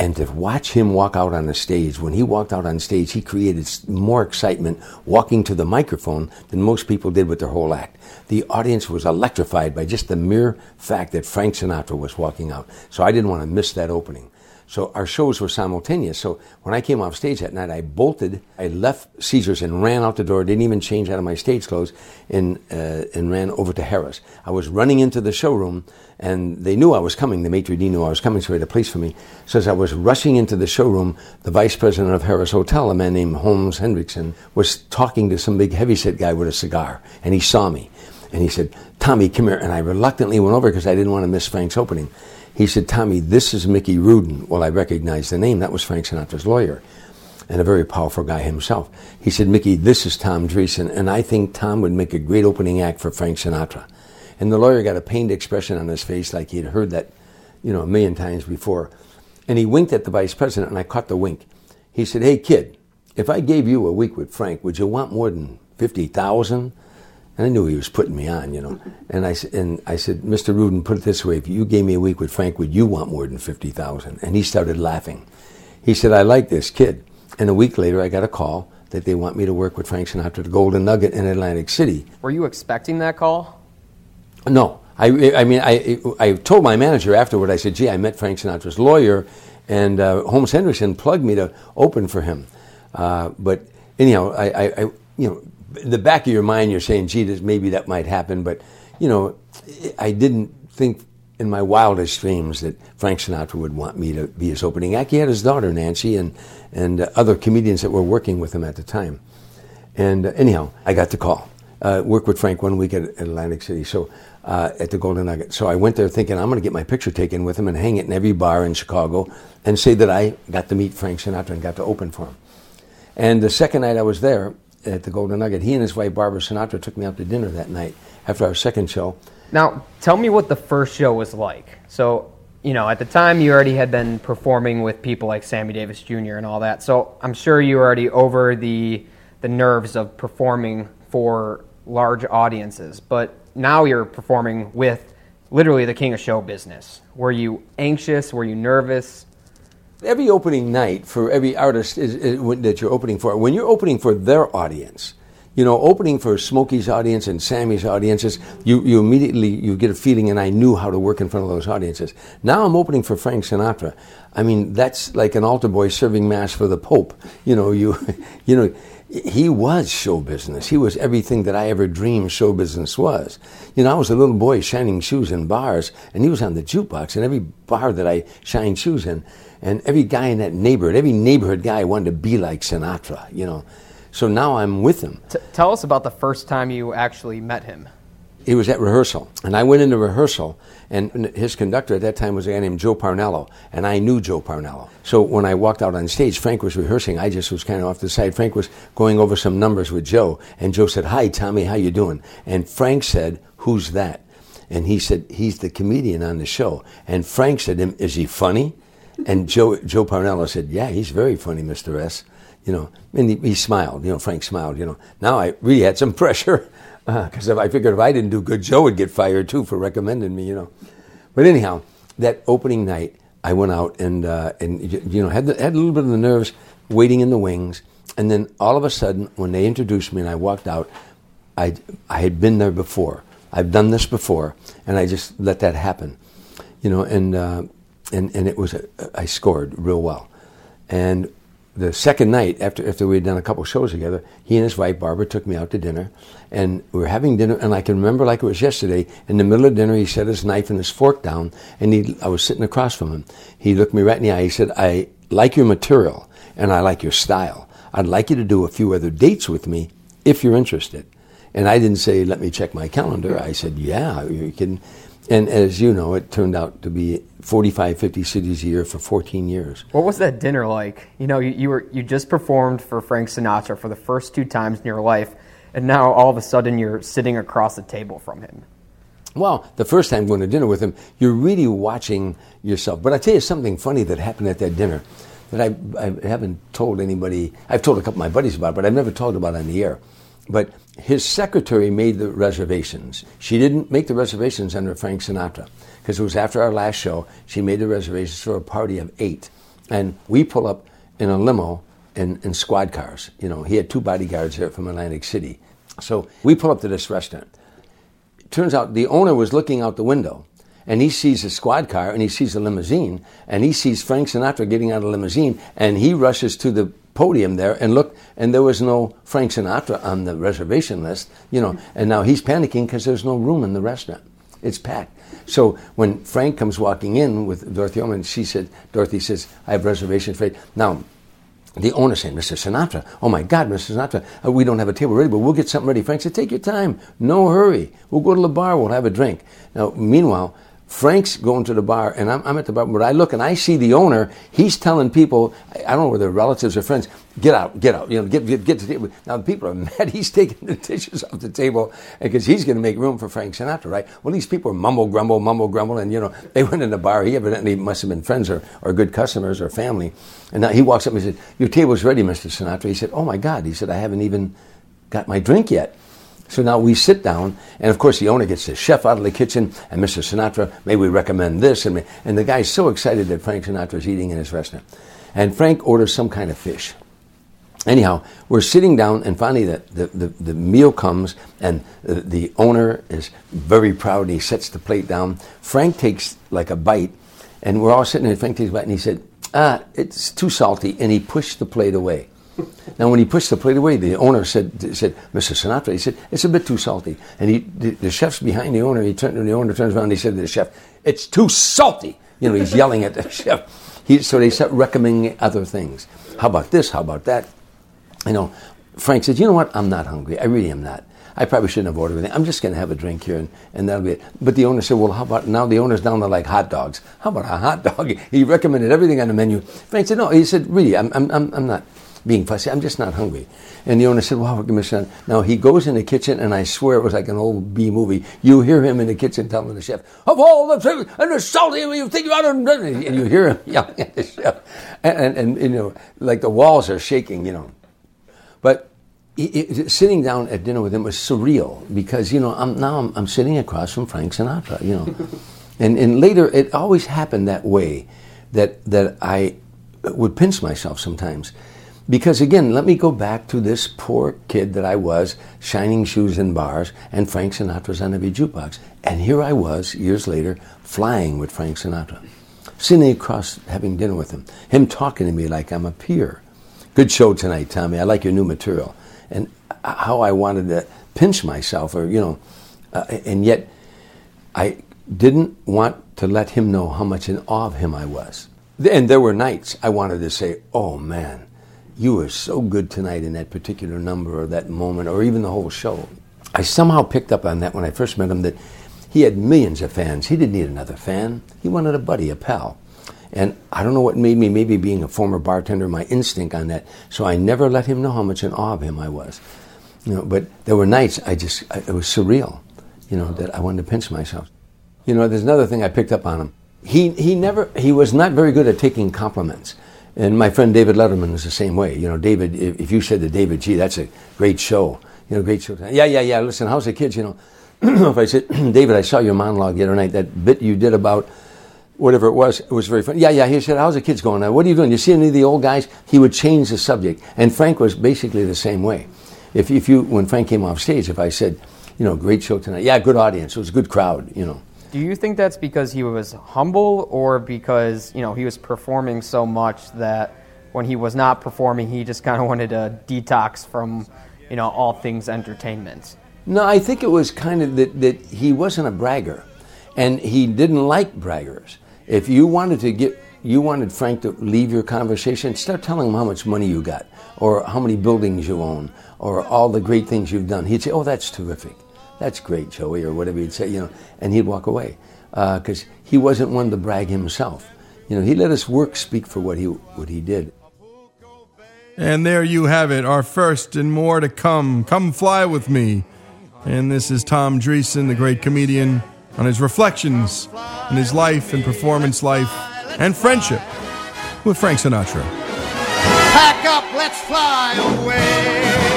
[0.00, 3.10] And to watch him walk out on the stage, when he walked out on stage,
[3.10, 7.74] he created more excitement walking to the microphone than most people did with their whole
[7.74, 7.96] act.
[8.28, 12.68] The audience was electrified by just the mere fact that Frank Sinatra was walking out.
[12.90, 14.30] So I didn't want to miss that opening.
[14.68, 16.18] So our shows were simultaneous.
[16.18, 20.02] So when I came off stage that night, I bolted, I left Caesars and ran
[20.02, 21.94] out the door, didn't even change out of my stage clothes,
[22.28, 24.20] and, uh, and ran over to Harrah's.
[24.44, 25.86] I was running into the showroom,
[26.20, 27.44] and they knew I was coming.
[27.44, 29.16] The maitre d' knew I was coming, so he had a place for me.
[29.46, 32.94] So as I was rushing into the showroom, the vice president of Harrah's Hotel, a
[32.94, 37.32] man named Holmes Hendrickson, was talking to some big heavyset guy with a cigar, and
[37.32, 37.90] he saw me.
[38.32, 39.56] And he said, Tommy, come here.
[39.56, 42.10] And I reluctantly went over because I didn't want to miss Frank's opening.
[42.58, 44.48] He said, Tommy, this is Mickey Rudin.
[44.48, 45.60] Well, I recognized the name.
[45.60, 46.82] That was Frank Sinatra's lawyer
[47.48, 48.90] and a very powerful guy himself.
[49.20, 52.44] He said, Mickey, this is Tom Dreesen, and I think Tom would make a great
[52.44, 53.88] opening act for Frank Sinatra.
[54.40, 57.10] And the lawyer got a pained expression on his face like he'd heard that,
[57.62, 58.90] you know, a million times before.
[59.46, 61.46] And he winked at the vice president, and I caught the wink.
[61.92, 62.76] He said, Hey, kid,
[63.14, 66.72] if I gave you a week with Frank, would you want more than 50,000?
[67.38, 68.80] And I knew he was putting me on, you know.
[69.08, 70.52] And I, and I said, Mr.
[70.52, 71.36] Rudin, put it this way.
[71.38, 74.34] If you gave me a week with Frank, would you want more than 50000 And
[74.34, 75.24] he started laughing.
[75.80, 77.04] He said, I like this kid.
[77.38, 79.86] And a week later, I got a call that they want me to work with
[79.86, 82.06] Frank Sinatra the Golden Nugget in Atlantic City.
[82.22, 83.60] Were you expecting that call?
[84.46, 84.80] No.
[84.98, 88.40] I, I mean, I, I told my manager afterward, I said, gee, I met Frank
[88.40, 89.26] Sinatra's lawyer,
[89.68, 92.48] and uh, Holmes Henderson plugged me to open for him.
[92.92, 93.62] Uh, but
[93.98, 94.80] anyhow, I, I, I
[95.16, 95.42] you know,
[95.76, 98.42] in the back of your mind, you're saying, gee, this, maybe that might happen.
[98.42, 98.60] But,
[98.98, 99.36] you know,
[99.98, 101.04] I didn't think
[101.38, 105.10] in my wildest dreams that Frank Sinatra would want me to be his opening act.
[105.10, 106.34] He had his daughter, Nancy, and,
[106.72, 109.20] and uh, other comedians that were working with him at the time.
[109.96, 111.48] And uh, anyhow, I got the call.
[111.80, 114.10] Uh, worked with Frank one week at, at Atlantic City, so
[114.44, 115.52] uh, at the Golden Nugget.
[115.52, 117.76] So I went there thinking I'm going to get my picture taken with him and
[117.76, 119.30] hang it in every bar in Chicago
[119.64, 122.36] and say that I got to meet Frank Sinatra and got to open for him.
[123.16, 124.54] And the second night I was there,
[124.92, 125.62] at the Golden Nugget.
[125.62, 127.94] He and his wife Barbara Sinatra took me out to dinner that night
[128.26, 129.16] after our second show.
[129.52, 131.66] Now, tell me what the first show was like.
[131.88, 135.72] So, you know, at the time you already had been performing with people like Sammy
[135.72, 136.36] Davis Jr.
[136.36, 136.82] and all that.
[136.82, 139.06] So, I'm sure you were already over the
[139.40, 143.00] the nerves of performing for large audiences.
[143.00, 145.14] But now you're performing with
[145.50, 147.00] literally the king of show business.
[147.14, 148.32] Were you anxious?
[148.32, 149.26] Were you nervous?
[150.04, 153.98] Every opening night for every artist is, is, that you're opening for, when you're opening
[153.98, 155.14] for their audience,
[155.54, 159.94] you know, opening for Smokey's audience and Sammy's audiences, you, you immediately you get a
[159.94, 162.14] feeling, and I knew how to work in front of those audiences.
[162.44, 163.96] Now I'm opening for Frank Sinatra.
[164.34, 167.12] I mean, that's like an altar boy serving mass for the Pope.
[167.44, 167.98] You know, you,
[168.46, 168.74] you know,
[169.10, 170.68] he was show business.
[170.68, 173.40] He was everything that I ever dreamed show business was.
[173.74, 176.54] You know, I was a little boy shining shoes in bars, and he was on
[176.54, 179.24] the jukebox in every bar that I shined shoes in.
[179.62, 183.44] And every guy in that neighborhood, every neighborhood guy wanted to be like Sinatra, you
[183.44, 183.64] know.
[184.10, 185.20] So now I'm with him.
[185.28, 187.88] T- tell us about the first time you actually met him.
[188.46, 192.34] It was at rehearsal, and I went into rehearsal, and his conductor at that time
[192.34, 194.88] was a guy named Joe Parnello, and I knew Joe Parnello.
[195.02, 197.18] So when I walked out on stage, Frank was rehearsing.
[197.18, 198.34] I just was kind of off the side.
[198.34, 201.90] Frank was going over some numbers with Joe, and Joe said, "Hi, Tommy, how you
[201.90, 204.22] doing?" And Frank said, "Who's that?"
[204.70, 208.72] And he said, "He's the comedian on the show." And Frank said, "Is he funny?"
[209.26, 212.00] And Joe Joe Parnello said, "Yeah, he's very funny, Mr.
[212.00, 212.24] S."
[212.64, 214.04] You know, and he, he smiled.
[214.04, 214.78] You know, Frank smiled.
[214.78, 216.68] You know, now I really had some pressure
[217.04, 219.78] because uh, I figured if I didn't do good, Joe would get fired too for
[219.78, 220.70] recommending me, you know.
[221.34, 221.82] But anyhow,
[222.18, 225.76] that opening night, I went out and uh, and you know had the, had a
[225.76, 226.52] little bit of the nerves,
[226.88, 227.82] waiting in the wings,
[228.16, 230.90] and then all of a sudden, when they introduced me and I walked out,
[231.56, 231.74] I
[232.10, 233.22] I had been there before.
[233.52, 234.54] I've done this before,
[234.86, 236.18] and I just let that happen,
[236.82, 237.02] you know.
[237.02, 237.62] And uh,
[238.12, 240.28] and and it was a, I scored real well,
[240.88, 241.32] and
[241.78, 244.76] the second night after after we had done a couple shows together, he and his
[244.76, 246.10] wife Barbara took me out to dinner,
[246.50, 247.56] and we were having dinner.
[247.56, 249.06] And I can remember like it was yesterday.
[249.28, 252.16] In the middle of dinner, he set his knife and his fork down, and he
[252.20, 253.24] I was sitting across from him.
[253.58, 254.42] He looked me right in the eye.
[254.42, 257.68] He said, "I like your material, and I like your style.
[257.94, 259.90] I'd like you to do a few other dates with me
[260.24, 261.06] if you're interested."
[261.54, 264.80] And I didn't say, "Let me check my calendar." I said, "Yeah, you can."
[265.30, 268.98] And as you know, it turned out to be 45, 50 cities a year for
[268.98, 269.84] 14 years.
[269.92, 271.08] What was that dinner like?
[271.18, 274.44] You know, you, you, were you just performed for Frank Sinatra for the first two
[274.44, 275.34] times in your life,
[275.72, 278.64] and now all of a sudden you're sitting across the table from him.
[279.34, 283.02] Well, the first time going to dinner with him, you're really watching yourself.
[283.02, 285.02] But I tell you something funny that happened at that dinner
[285.52, 287.52] that I, I haven't told anybody.
[287.68, 289.58] I've told a couple of my buddies about, it, but I've never talked about it
[289.58, 290.00] on the air.
[290.48, 293.24] But his secretary made the reservations.
[293.38, 295.68] She didn't make the reservations under Frank Sinatra
[296.08, 297.26] because it was after our last show.
[297.44, 299.50] She made the reservations for a party of eight.
[299.90, 300.86] And we pull up
[301.18, 301.82] in a limo
[302.16, 303.30] in, in squad cars.
[303.38, 305.58] You know, he had two bodyguards there from Atlantic City.
[306.00, 307.46] So we pull up to this restaurant.
[308.50, 310.46] Turns out the owner was looking out the window
[310.86, 314.28] and he sees a squad car and he sees a limousine and he sees Frank
[314.28, 318.16] Sinatra getting out of a limousine and he rushes to the podium there and look,
[318.34, 322.40] and there was no Frank Sinatra on the reservation list, you know, and now he's
[322.40, 324.22] panicking because there's no room in the restaurant.
[324.62, 325.17] It's packed.
[325.46, 329.84] So when Frank comes walking in with Dorothy Oman, she said, Dorothy says, I have
[329.84, 330.56] reservations for you.
[330.76, 331.02] Now,
[331.76, 332.56] the owner said, Mr.
[332.56, 333.94] Sinatra, oh my God, Mr.
[333.94, 336.02] Sinatra, uh, we don't have a table ready, but we'll get something ready.
[336.02, 337.92] Frank said, take your time, no hurry.
[338.10, 339.40] We'll go to the bar, we'll have a drink.
[339.74, 340.56] Now, meanwhile,
[340.88, 343.42] Frank's going to the bar, and I'm, I'm, at the bar, but I look and
[343.42, 344.32] I see the owner.
[344.50, 348.22] He's telling people, I don't know whether relatives or friends, get out, get out, you
[348.22, 349.10] know, get, get, get to the table.
[349.26, 350.08] Now, the people are mad.
[350.08, 353.54] He's taking the dishes off the table because he's going to make room for Frank
[353.54, 354.08] Sinatra, right?
[354.22, 356.98] Well, these people are mumble, grumble, mumble, grumble, and, you know, they went in the
[356.98, 357.22] bar.
[357.22, 360.14] He evidently must have been friends or, or good customers or family.
[360.52, 362.48] And now he walks up and he said, Your table's ready, Mr.
[362.48, 362.84] Sinatra.
[362.84, 363.66] He said, Oh, my God.
[363.66, 364.54] He said, I haven't even
[365.10, 365.94] got my drink yet.
[366.48, 369.24] So now we sit down, and of course the owner gets the chef out of
[369.24, 370.22] the kitchen, and Mr.
[370.22, 371.84] Sinatra, may we recommend this?
[371.86, 374.84] And, and the guy's so excited that Frank Sinatra's eating in his restaurant.
[375.34, 376.94] And Frank orders some kind of fish.
[377.86, 382.52] Anyhow, we're sitting down, and finally the, the, the, the meal comes, and the, the
[382.56, 385.36] owner is very proud, and he sets the plate down.
[385.60, 387.12] Frank takes like a bite,
[387.62, 389.22] and we're all sitting there, Frank takes a bite, and he said,
[389.54, 392.28] ah, it's too salty, and he pushed the plate away.
[392.98, 395.54] Now, when he pushed the plate away, the owner said, said, Mr.
[395.54, 397.16] Sinatra, he said, it's a bit too salty.
[397.38, 399.02] And he, the, the chef's behind the owner.
[399.02, 400.68] He turned, the owner turns around and he said to the chef,
[401.04, 402.18] it's too salty.
[402.40, 404.02] You know, he's yelling at the chef.
[404.06, 406.08] He, so they start recommending other things.
[406.40, 406.90] How about this?
[406.90, 407.48] How about that?
[408.26, 408.52] You know,
[408.96, 409.74] Frank said, you know what?
[409.76, 410.38] I'm not hungry.
[410.38, 411.04] I really am not.
[411.36, 412.32] I probably shouldn't have ordered anything.
[412.32, 414.22] I'm just going to have a drink here, and, and that'll be it.
[414.40, 417.00] But the owner said, well, how about now the owner's down to like hot dogs?
[417.20, 418.18] How about a hot dog?
[418.32, 419.60] He recommended everything on the menu.
[419.60, 420.30] Frank said, no.
[420.30, 421.84] He said, really, I'm, I'm, I'm not
[422.28, 422.70] being fussy.
[422.70, 423.48] I'm just not hungry.
[423.86, 426.98] And the owner said, Wow, a Now he goes in the kitchen, and I swear
[426.98, 428.24] it was like an old B movie.
[428.42, 431.40] You hear him in the kitchen telling the chef, Of all the things, and the
[431.40, 432.50] salty, you think about it,
[433.06, 434.60] and you hear him yelling at the chef.
[435.02, 437.72] And, and, and, you know, like the walls are shaking, you know.
[438.60, 438.90] But
[439.38, 443.26] sitting down at dinner with him was surreal because, you know, I'm, now I'm, I'm
[443.26, 445.16] sitting across from Frank Sinatra, you know.
[445.78, 448.06] and, and later, it always happened that way
[448.52, 449.56] that, that I
[450.02, 451.52] would pinch myself sometimes.
[452.10, 456.38] Because again, let me go back to this poor kid that I was, shining shoes
[456.38, 458.78] in bars, and Frank Sinatra's on every jukebox.
[459.04, 462.26] And here I was, years later, flying with Frank Sinatra,
[462.78, 466.40] sitting across having dinner with him, him talking to me like I'm a peer.
[466.94, 467.98] Good show tonight, Tommy.
[467.98, 468.94] I like your new material.
[469.30, 469.50] And
[469.84, 472.38] how I wanted to pinch myself, or, you know,
[472.94, 473.68] uh, and yet
[474.54, 474.78] I
[475.14, 478.48] didn't want to let him know how much in awe of him I was.
[478.90, 481.47] And there were nights I wanted to say, oh man,
[481.98, 485.50] you were so good tonight in that particular number or that moment or even the
[485.50, 486.08] whole show.
[486.54, 488.56] I somehow picked up on that when I first met him that
[489.10, 490.28] he had millions of fans.
[490.28, 491.42] He didn't need another fan.
[491.60, 492.78] He wanted a buddy, a pal.
[493.32, 496.68] And I don't know what made me, maybe being a former bartender, my instinct on
[496.68, 496.86] that.
[497.10, 499.40] So I never let him know how much in awe of him I was.
[500.04, 502.60] You know, but there were nights I just, it was surreal,
[503.10, 504.48] you know, that I wanted to pinch myself.
[505.04, 506.54] You know, there's another thing I picked up on him.
[506.84, 509.74] He, he never, he was not very good at taking compliments.
[510.18, 511.96] And my friend David Letterman is the same way.
[511.96, 514.98] You know, David, if, you said to David, gee, that's a great show,
[515.30, 515.76] you know, great show.
[515.76, 515.94] Tonight.
[515.94, 517.36] Yeah, yeah, yeah, listen, how's the kids, you know?
[518.10, 520.92] if I said, David, I saw your monologue the other night, that bit you did
[520.92, 521.28] about
[521.98, 523.20] whatever it was, it was very funny.
[523.20, 524.40] Yeah, yeah, he said, how's the kids going?
[524.40, 524.50] Now?
[524.50, 524.90] What are you doing?
[524.90, 525.86] You see any of the old guys?
[526.08, 527.22] He would change the subject.
[527.36, 529.06] And Frank was basically the same way.
[529.54, 531.60] If, if you, when Frank came off stage, if I said,
[531.96, 534.60] you know, great show tonight, yeah, good audience, it was a good crowd, you know.
[534.90, 539.20] Do you think that's because he was humble or because, you know, he was performing
[539.20, 540.34] so much that
[540.72, 544.06] when he was not performing, he just kind of wanted to detox from,
[544.48, 546.16] you know, all things entertainment.
[546.46, 549.44] No, I think it was kind of that, that he wasn't a bragger,
[549.96, 551.76] and he didn't like braggers.
[552.06, 556.14] If you wanted to get, you wanted Frank to leave your conversation, start telling him
[556.14, 557.04] how much money you got,
[557.36, 560.64] or how many buildings you own, or all the great things you've done.
[560.64, 561.76] He'd say, "Oh, that's terrific,
[562.18, 563.90] that's great, Joey," or whatever he'd say, you know,
[564.20, 564.98] and he'd walk away
[565.30, 567.68] because uh, he wasn't one to brag himself.
[568.08, 570.52] You know, he let his work speak for what he what he did.
[571.96, 574.84] And there you have it, our first and more to come.
[574.84, 576.04] Come fly with me.
[576.64, 579.02] And this is Tom Dreesen, the great comedian,
[579.36, 582.50] on his reflections on his life and performance life
[582.98, 583.60] and friendship
[584.44, 585.22] with Frank Sinatra.
[586.32, 588.87] Pack up, let's fly away.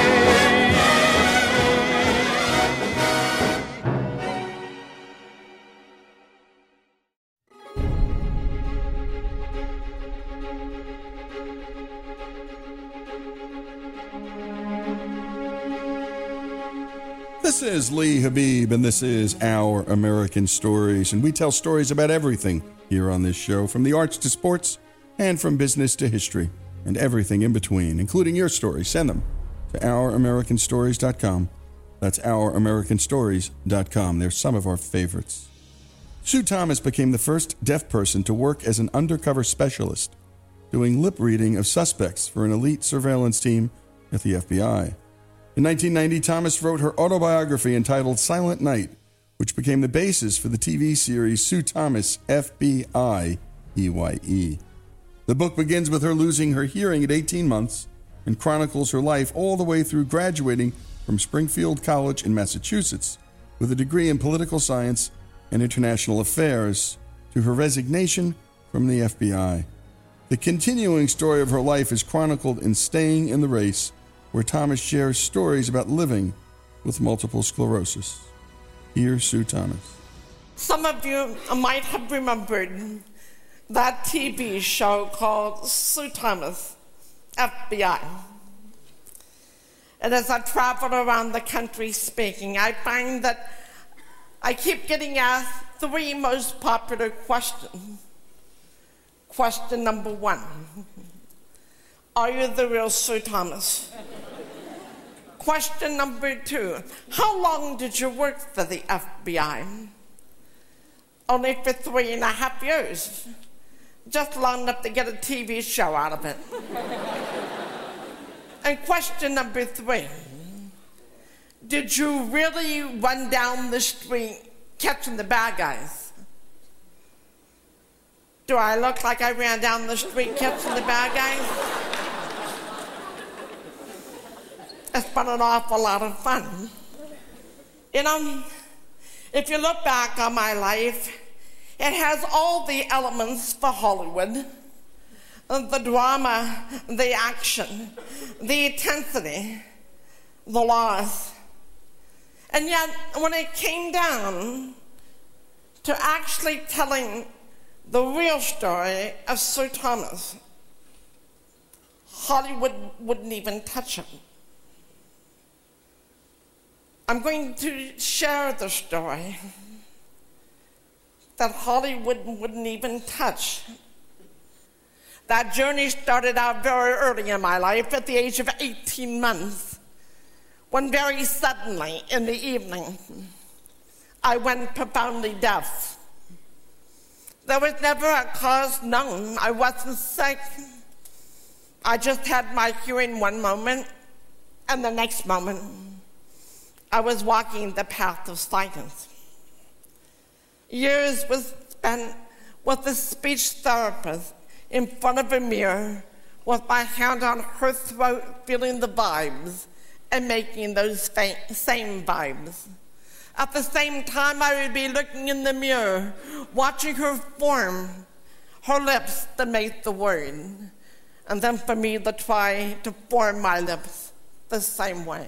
[17.62, 21.12] This is Lee Habeeb, and this is Our American Stories.
[21.12, 24.78] And we tell stories about everything here on this show, from the arts to sports,
[25.16, 26.50] and from business to history,
[26.84, 28.88] and everything in between, including your stories.
[28.88, 29.22] Send them
[29.72, 31.50] to OurAmericanStories.com.
[32.00, 34.18] That's OurAmericanStories.com.
[34.18, 35.48] They're some of our favorites.
[36.24, 40.16] Sue Thomas became the first deaf person to work as an undercover specialist,
[40.72, 43.70] doing lip reading of suspects for an elite surveillance team
[44.10, 44.96] at the FBI.
[45.54, 48.90] In 1990, Thomas wrote her autobiography entitled Silent Night,
[49.36, 53.38] which became the basis for the TV series Sue Thomas, FBI,
[53.76, 54.58] EYE.
[55.26, 57.86] The book begins with her losing her hearing at 18 months
[58.24, 60.72] and chronicles her life all the way through graduating
[61.04, 63.18] from Springfield College in Massachusetts
[63.58, 65.10] with a degree in political science
[65.50, 66.96] and international affairs
[67.34, 68.34] to her resignation
[68.70, 69.66] from the FBI.
[70.30, 73.92] The continuing story of her life is chronicled in Staying in the Race
[74.32, 76.34] where Thomas shares stories about living
[76.84, 78.20] with multiple sclerosis.
[78.94, 79.96] Here's Sue Thomas.
[80.56, 83.00] Some of you might have remembered
[83.70, 86.76] that TV show called Sue Thomas,
[87.38, 88.00] FBI.
[90.00, 93.52] And as I travel around the country speaking, I find that
[94.42, 98.00] I keep getting asked three most popular questions.
[99.28, 100.42] Question number one
[102.14, 103.90] Are you the real Sue Thomas?
[105.44, 106.76] Question number two
[107.10, 109.88] How long did you work for the FBI?
[111.28, 113.26] Only for three and a half years.
[114.08, 116.36] Just long enough to get a TV show out of it.
[118.64, 120.06] and question number three
[121.66, 124.38] Did you really run down the street
[124.78, 126.12] catching the bad guys?
[128.46, 131.81] Do I look like I ran down the street catching the bad guys?
[134.94, 136.70] It's been an awful lot of fun.
[137.94, 138.44] You know,
[139.32, 141.18] if you look back on my life,
[141.78, 144.44] it has all the elements for Hollywood
[145.60, 147.90] the drama, the action,
[148.40, 149.62] the intensity,
[150.46, 151.32] the loss.
[152.50, 154.74] And yet, when it came down
[155.82, 157.26] to actually telling
[157.90, 160.36] the real story of Sue Thomas,
[162.08, 164.06] Hollywood wouldn't even touch him.
[167.12, 169.36] I'm going to share the story
[171.36, 173.64] that Hollywood wouldn't even touch.
[175.26, 179.78] That journey started out very early in my life at the age of 18 months,
[180.70, 182.96] when very suddenly in the evening,
[184.24, 185.98] I went profoundly deaf.
[187.44, 189.36] There was never a cause known.
[189.38, 190.38] I wasn't sick.
[191.84, 193.86] I just had my hearing one moment,
[194.70, 195.91] and the next moment,
[196.92, 199.08] I was walking the path of silence.
[200.68, 202.14] Years was spent
[202.64, 204.34] with a speech therapist
[204.70, 206.04] in front of a mirror
[206.44, 209.66] with my hand on her throat, feeling the vibes
[210.10, 211.10] and making those
[211.50, 212.68] same vibes.
[213.36, 216.12] At the same time, I would be looking in the mirror,
[216.52, 218.06] watching her form,
[218.64, 220.34] her lips to make the word,
[221.26, 224.12] and then for me to try to form my lips
[224.50, 225.26] the same way.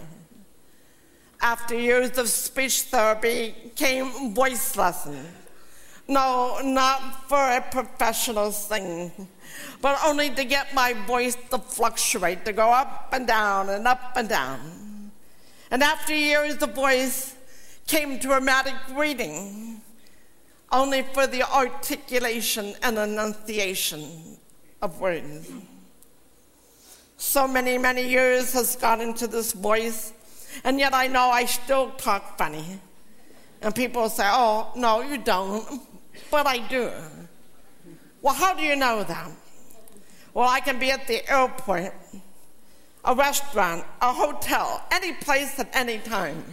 [1.45, 5.29] After years of speech therapy came voice lessons.
[6.09, 9.13] No, not for a professional thing,
[9.83, 14.17] but only to get my voice to fluctuate, to go up and down and up
[14.17, 15.13] and down.
[15.71, 17.35] And after years, the voice
[17.87, 19.83] came dramatic reading,
[20.73, 24.39] only for the articulation and enunciation
[24.81, 25.53] of words.
[27.19, 30.15] So many, many years has gone into this voice,
[30.63, 32.81] and yet I know I still talk funny.
[33.63, 35.81] And people say, oh, no, you don't.
[36.31, 36.91] But I do.
[38.23, 39.31] Well, how do you know that?
[40.33, 41.93] Well, I can be at the airport,
[43.05, 46.45] a restaurant, a hotel, any place at any time.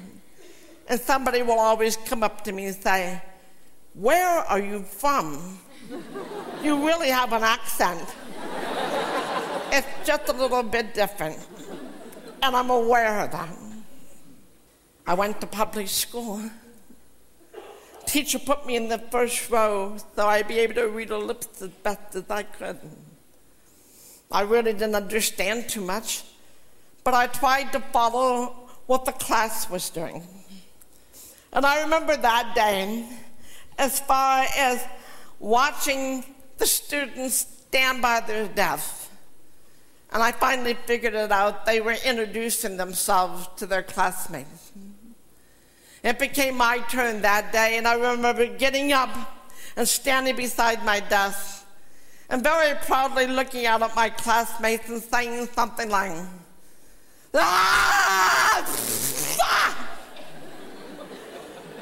[0.88, 3.22] And somebody will always come up to me and say,
[3.94, 5.60] Where are you from?
[6.64, 8.08] you really have an accent.
[9.72, 11.38] it's just a little bit different.
[12.44, 13.50] And I'm aware of that.
[15.06, 16.42] I went to public school.
[18.06, 21.62] Teacher put me in the first row so I'd be able to read her lips
[21.62, 22.80] as best as I could.
[24.32, 26.24] I really didn't understand too much,
[27.04, 30.24] but I tried to follow what the class was doing.
[31.54, 33.06] And I remember that day,
[33.78, 34.84] as far as
[35.40, 36.24] watching
[36.58, 39.10] the students stand by their desk.
[40.14, 41.66] And I finally figured it out.
[41.66, 44.61] They were introducing themselves to their classmates.
[46.04, 49.10] It became my turn that day, and I remember getting up
[49.76, 51.66] and standing beside my desk
[52.30, 56.14] and very proudly looking out at my classmates and saying something like,
[57.36, 58.42] ah!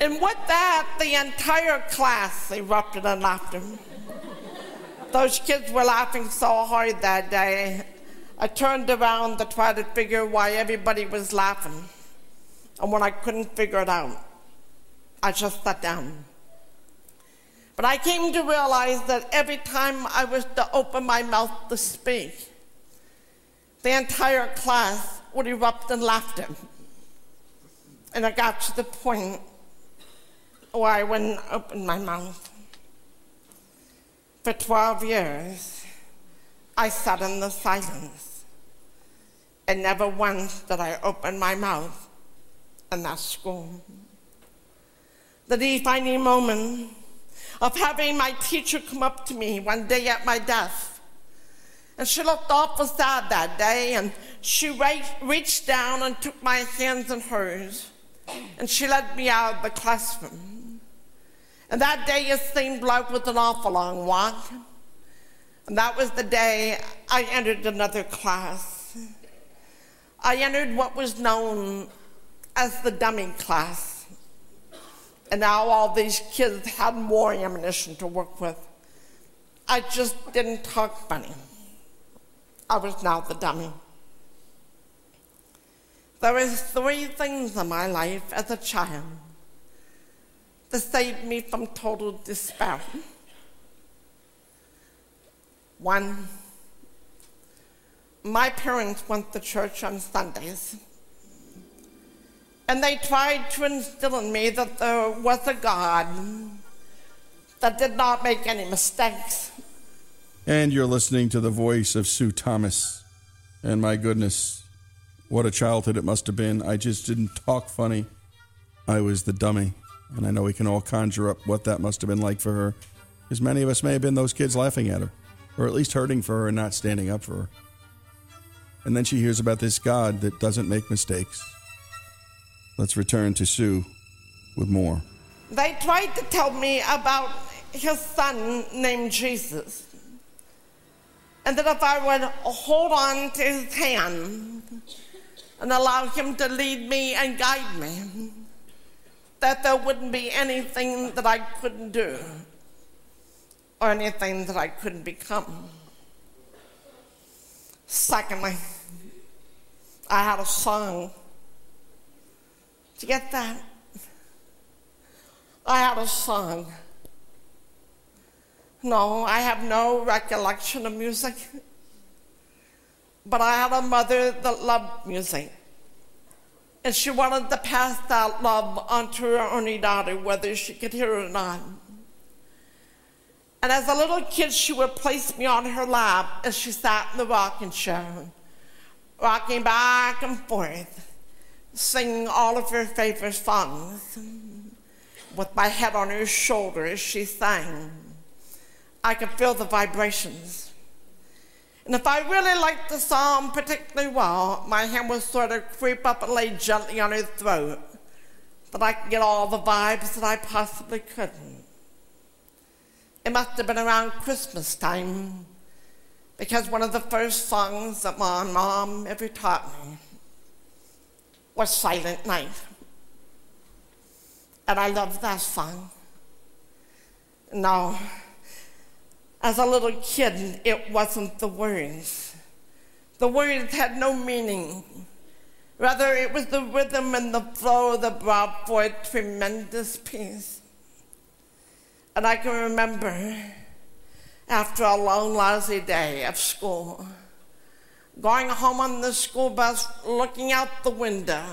[0.01, 3.61] And with that, the entire class erupted in laughter.
[5.11, 7.85] Those kids were laughing so hard that day.
[8.37, 11.83] I turned around to try to figure why everybody was laughing.
[12.79, 14.25] And when I couldn't figure it out,
[15.21, 16.23] I just sat down.
[17.75, 21.77] But I came to realize that every time I was to open my mouth to
[21.77, 22.49] speak,
[23.83, 26.47] the entire class would erupt in laughter.
[28.13, 29.39] And I got to the point
[30.71, 32.49] where I wouldn't open my mouth.
[34.43, 35.85] For 12 years,
[36.77, 38.45] I sat in the silence,
[39.67, 42.08] and never once did I open my mouth
[42.91, 43.83] in that school.
[45.47, 46.89] The defining moment
[47.61, 51.01] of having my teacher come up to me one day at my desk.
[51.97, 54.69] And she looked awful sad that day, and she
[55.21, 57.89] reached down and took my hands in hers,
[58.57, 60.79] and she led me out of the classroom.
[61.69, 64.51] And that day it seemed like was an awful long walk.
[65.67, 66.79] And that was the day
[67.11, 68.97] I entered another class.
[70.23, 71.89] I entered what was known
[72.59, 74.05] as the dummy class.
[75.31, 78.57] And now all these kids had more ammunition to work with.
[79.67, 81.33] I just didn't talk funny.
[82.69, 83.71] I was now the dummy.
[86.19, 89.05] There were three things in my life as a child
[90.69, 92.81] that saved me from total despair.
[95.77, 96.27] One,
[98.23, 100.75] my parents went to church on Sundays.
[102.69, 106.05] And they tried to instill in me that there was a God
[107.61, 109.51] that did not make any mistakes.
[110.45, 113.03] And you're listening to the voice of Sue Thomas.
[113.63, 114.61] And my goodness,
[115.29, 116.61] what a childhood it must have been.
[116.61, 118.05] I just didn't talk funny.
[118.87, 119.73] I was the dummy.
[120.15, 122.53] And I know we can all conjure up what that must have been like for
[122.53, 122.75] her.
[123.23, 125.11] Because many of us may have been those kids laughing at her,
[125.57, 127.49] or at least hurting for her and not standing up for her.
[128.83, 131.43] And then she hears about this God that doesn't make mistakes.
[132.79, 133.83] Let's return to Sue
[134.55, 135.01] with more.
[135.51, 137.29] They tried to tell me about
[137.73, 139.85] his son named Jesus.
[141.45, 144.81] And that if I would hold on to his hand
[145.59, 148.31] and allow him to lead me and guide me,
[149.41, 152.17] that there wouldn't be anything that I couldn't do
[153.81, 155.67] or anything that I couldn't become.
[157.87, 158.55] Secondly,
[160.09, 161.11] I had a song.
[162.99, 163.63] Did you get that?
[165.65, 166.65] I had a song.
[168.83, 171.35] No, I have no recollection of music.
[173.25, 175.49] But I had a mother that loved music.
[176.83, 180.91] And she wanted to pass that love on to her only daughter, whether she could
[180.91, 181.61] hear it or not.
[183.63, 187.07] And as a little kid, she would place me on her lap as she sat
[187.13, 188.29] in the rocking chair,
[189.21, 191.08] rocking back and forth,
[191.79, 194.19] singing all of her favorite songs,
[195.33, 197.89] with my head on her shoulder as she sang.
[199.01, 200.73] I could feel the vibrations.
[201.85, 206.05] And if I really liked the song particularly well, my hand would sort of creep
[206.05, 207.79] up and lay gently on her throat,
[208.71, 211.63] that I could get all the vibes that I possibly couldn't.
[213.23, 215.45] It must have been around Christmas time,
[216.35, 219.97] because one of the first songs that my mom ever taught me
[221.55, 222.49] was Silent Night.
[224.67, 225.89] And I loved that song.
[227.51, 227.99] Now,
[229.41, 232.35] as a little kid, it wasn't the words.
[233.17, 235.07] The words had no meaning.
[235.77, 240.61] Rather, it was the rhythm and the flow that brought forth tremendous peace.
[242.15, 243.35] And I can remember
[244.47, 247.05] after a long, lousy day of school,
[248.21, 251.43] going home on the school bus, looking out the window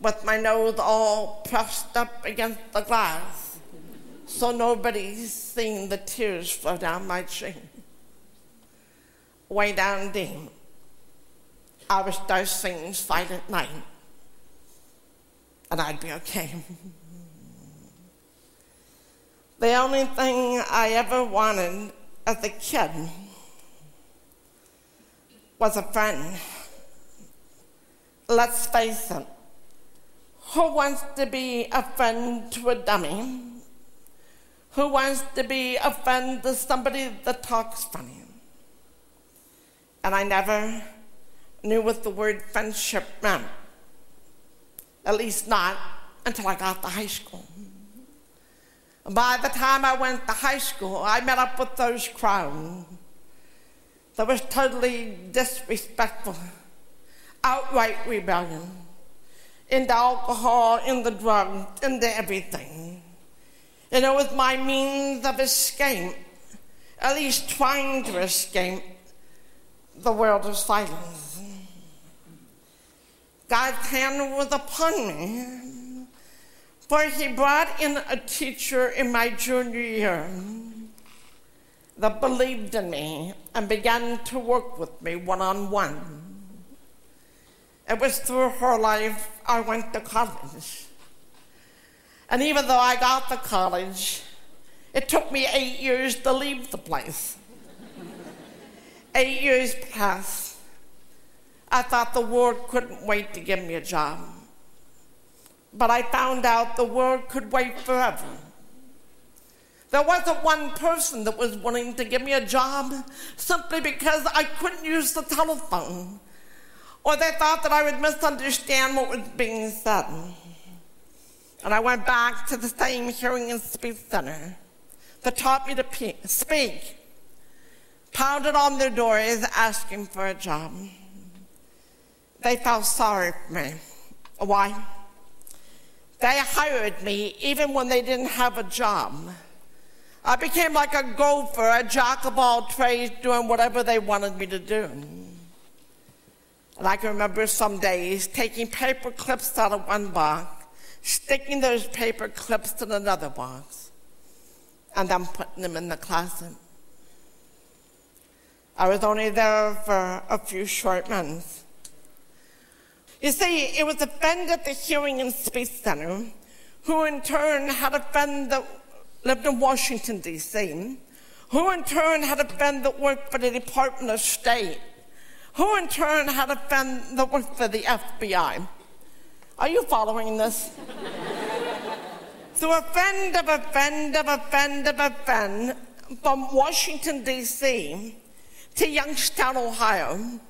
[0.00, 3.58] with my nose all pressed up against the glass
[4.30, 7.56] so nobody's seen the tears flow down my cheek.
[9.48, 10.48] Way down deep,
[11.88, 13.68] I start singing Silent Night,
[15.70, 16.54] and I'd be okay.
[19.58, 21.92] the only thing I ever wanted
[22.24, 22.90] as a kid
[25.60, 26.36] was a friend.
[28.28, 29.26] Let's face it,
[30.54, 33.50] who wants to be a friend to a dummy?
[34.72, 38.22] who wants to be a friend to somebody that talks funny.
[40.04, 40.82] And I never
[41.62, 43.46] knew what the word friendship meant,
[45.04, 45.76] at least not
[46.24, 47.44] until I got to high school.
[49.04, 52.86] By the time I went to high school, I met up with those crowds
[54.20, 56.36] that was totally disrespectful,
[57.42, 58.70] outright rebellion,
[59.70, 63.00] in the alcohol, in the drugs, in the everything.
[63.90, 66.14] And it was my means of escape,
[66.98, 68.82] at least trying to escape
[69.96, 71.40] the world of silence.
[73.48, 76.06] God's hand was upon me,
[76.80, 80.28] for He brought in a teacher in my junior year
[82.00, 86.00] that believed in me and began to work with me one on one.
[87.86, 90.86] It was through her life I went to college.
[92.30, 94.22] And even though I got to college,
[94.94, 97.36] it took me eight years to leave the place.
[99.14, 100.56] eight years passed.
[101.70, 104.20] I thought the world couldn't wait to give me a job.
[105.74, 108.24] But I found out the world could wait forever.
[109.90, 112.92] There wasn't one person that was willing to give me a job
[113.36, 116.20] simply because I couldn't use the telephone.
[117.02, 120.04] Or they thought that I would misunderstand what was being said.
[121.64, 124.56] And I went back to the same hearing and speech center
[125.22, 126.96] that taught me to pe- speak,
[128.12, 130.72] pounded on their doors asking for a job.
[132.42, 133.74] They felt sorry for me.
[134.38, 134.86] Why?
[136.20, 139.14] They hired me even when they didn't have a job.
[140.24, 144.46] I became like a gopher, a jack of all trades, doing whatever they wanted me
[144.46, 144.84] to do.
[144.84, 150.60] And I can remember some days taking paper clips out of one box
[151.02, 153.90] sticking those paper clips in another box,
[154.96, 156.54] and then putting them in the closet.
[158.76, 161.64] I was only there for a few short months.
[163.20, 166.24] You see, it was a friend at the Hearing and Speech Center
[166.84, 168.64] who in turn had a friend that
[169.24, 170.98] lived in Washington, D.C.,
[171.50, 174.78] who in turn had a friend that worked for the Department of State,
[175.54, 178.66] who in turn had a friend that worked for the FBI.
[179.58, 180.70] Are you following this?
[182.54, 185.76] Through a friend of a friend of a friend of a friend
[186.22, 188.14] from Washington, D.C.
[188.76, 190.40] to Youngstown, Ohio,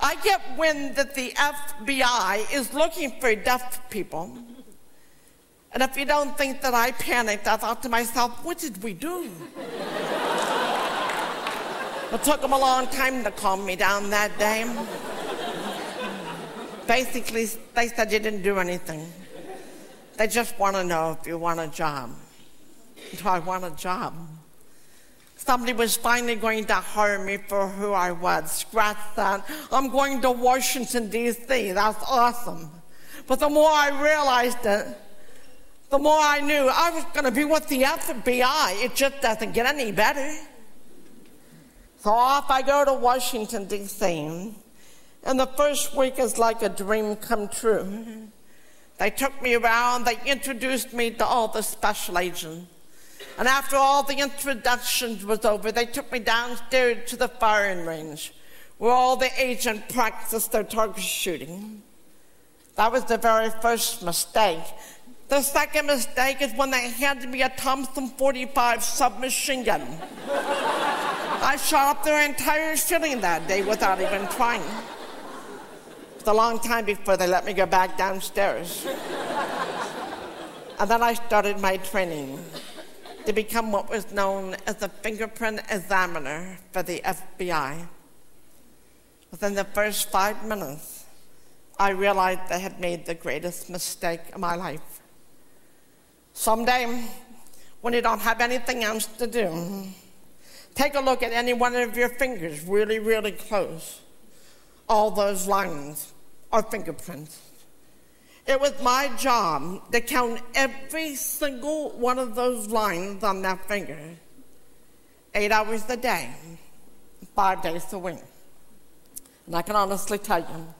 [0.00, 4.38] I get wind that the FBI is looking for deaf people.
[5.72, 8.94] And if you don't think that I panicked, I thought to myself, what did we
[8.94, 9.30] do?
[12.12, 14.64] it took them a long time to calm me down that day.
[16.86, 17.44] Basically,
[17.74, 19.12] they said you didn't do anything.
[20.16, 22.10] They just want to know if you want a job.
[23.16, 24.14] Do I want a job?
[25.36, 28.50] Somebody was finally going to hire me for who I was.
[28.50, 29.48] Scratch that.
[29.70, 31.72] I'm going to Washington, D.C.
[31.72, 32.70] That's awesome.
[33.26, 34.86] But the more I realized it,
[35.90, 38.84] the more I knew I was going to be with the FBI.
[38.84, 40.36] It just doesn't get any better.
[42.00, 44.54] So off I go to Washington, D.C.
[45.24, 48.28] And the first week is like a dream come true.
[48.98, 52.66] They took me around, they introduced me to all the special agents.
[53.38, 58.32] And after all the introductions was over, they took me downstairs to the firing range
[58.78, 61.82] where all the agents practiced their target shooting.
[62.76, 64.62] That was the very first mistake.
[65.28, 69.86] The second mistake is when they handed me a Thompson 45 submachine gun.
[70.30, 74.62] I shot up their entire shooting that day without even trying.
[74.62, 78.86] It was a long time before they let me go back downstairs.
[80.78, 82.42] and then I started my training
[83.26, 87.86] to become what was known as a fingerprint examiner for the FBI.
[89.30, 91.04] Within the first five minutes,
[91.78, 95.02] I realized I had made the greatest mistake of my life.
[96.38, 97.02] Someday,
[97.80, 99.88] when you don't have anything else to do,
[100.76, 104.00] take a look at any one of your fingers really, really close.
[104.88, 106.12] All those lines
[106.52, 107.40] are fingerprints.
[108.46, 113.98] It was my job to count every single one of those lines on that finger.
[115.34, 116.30] Eight hours a day,
[117.34, 118.22] five days a week.
[119.46, 120.74] And I can honestly tell you,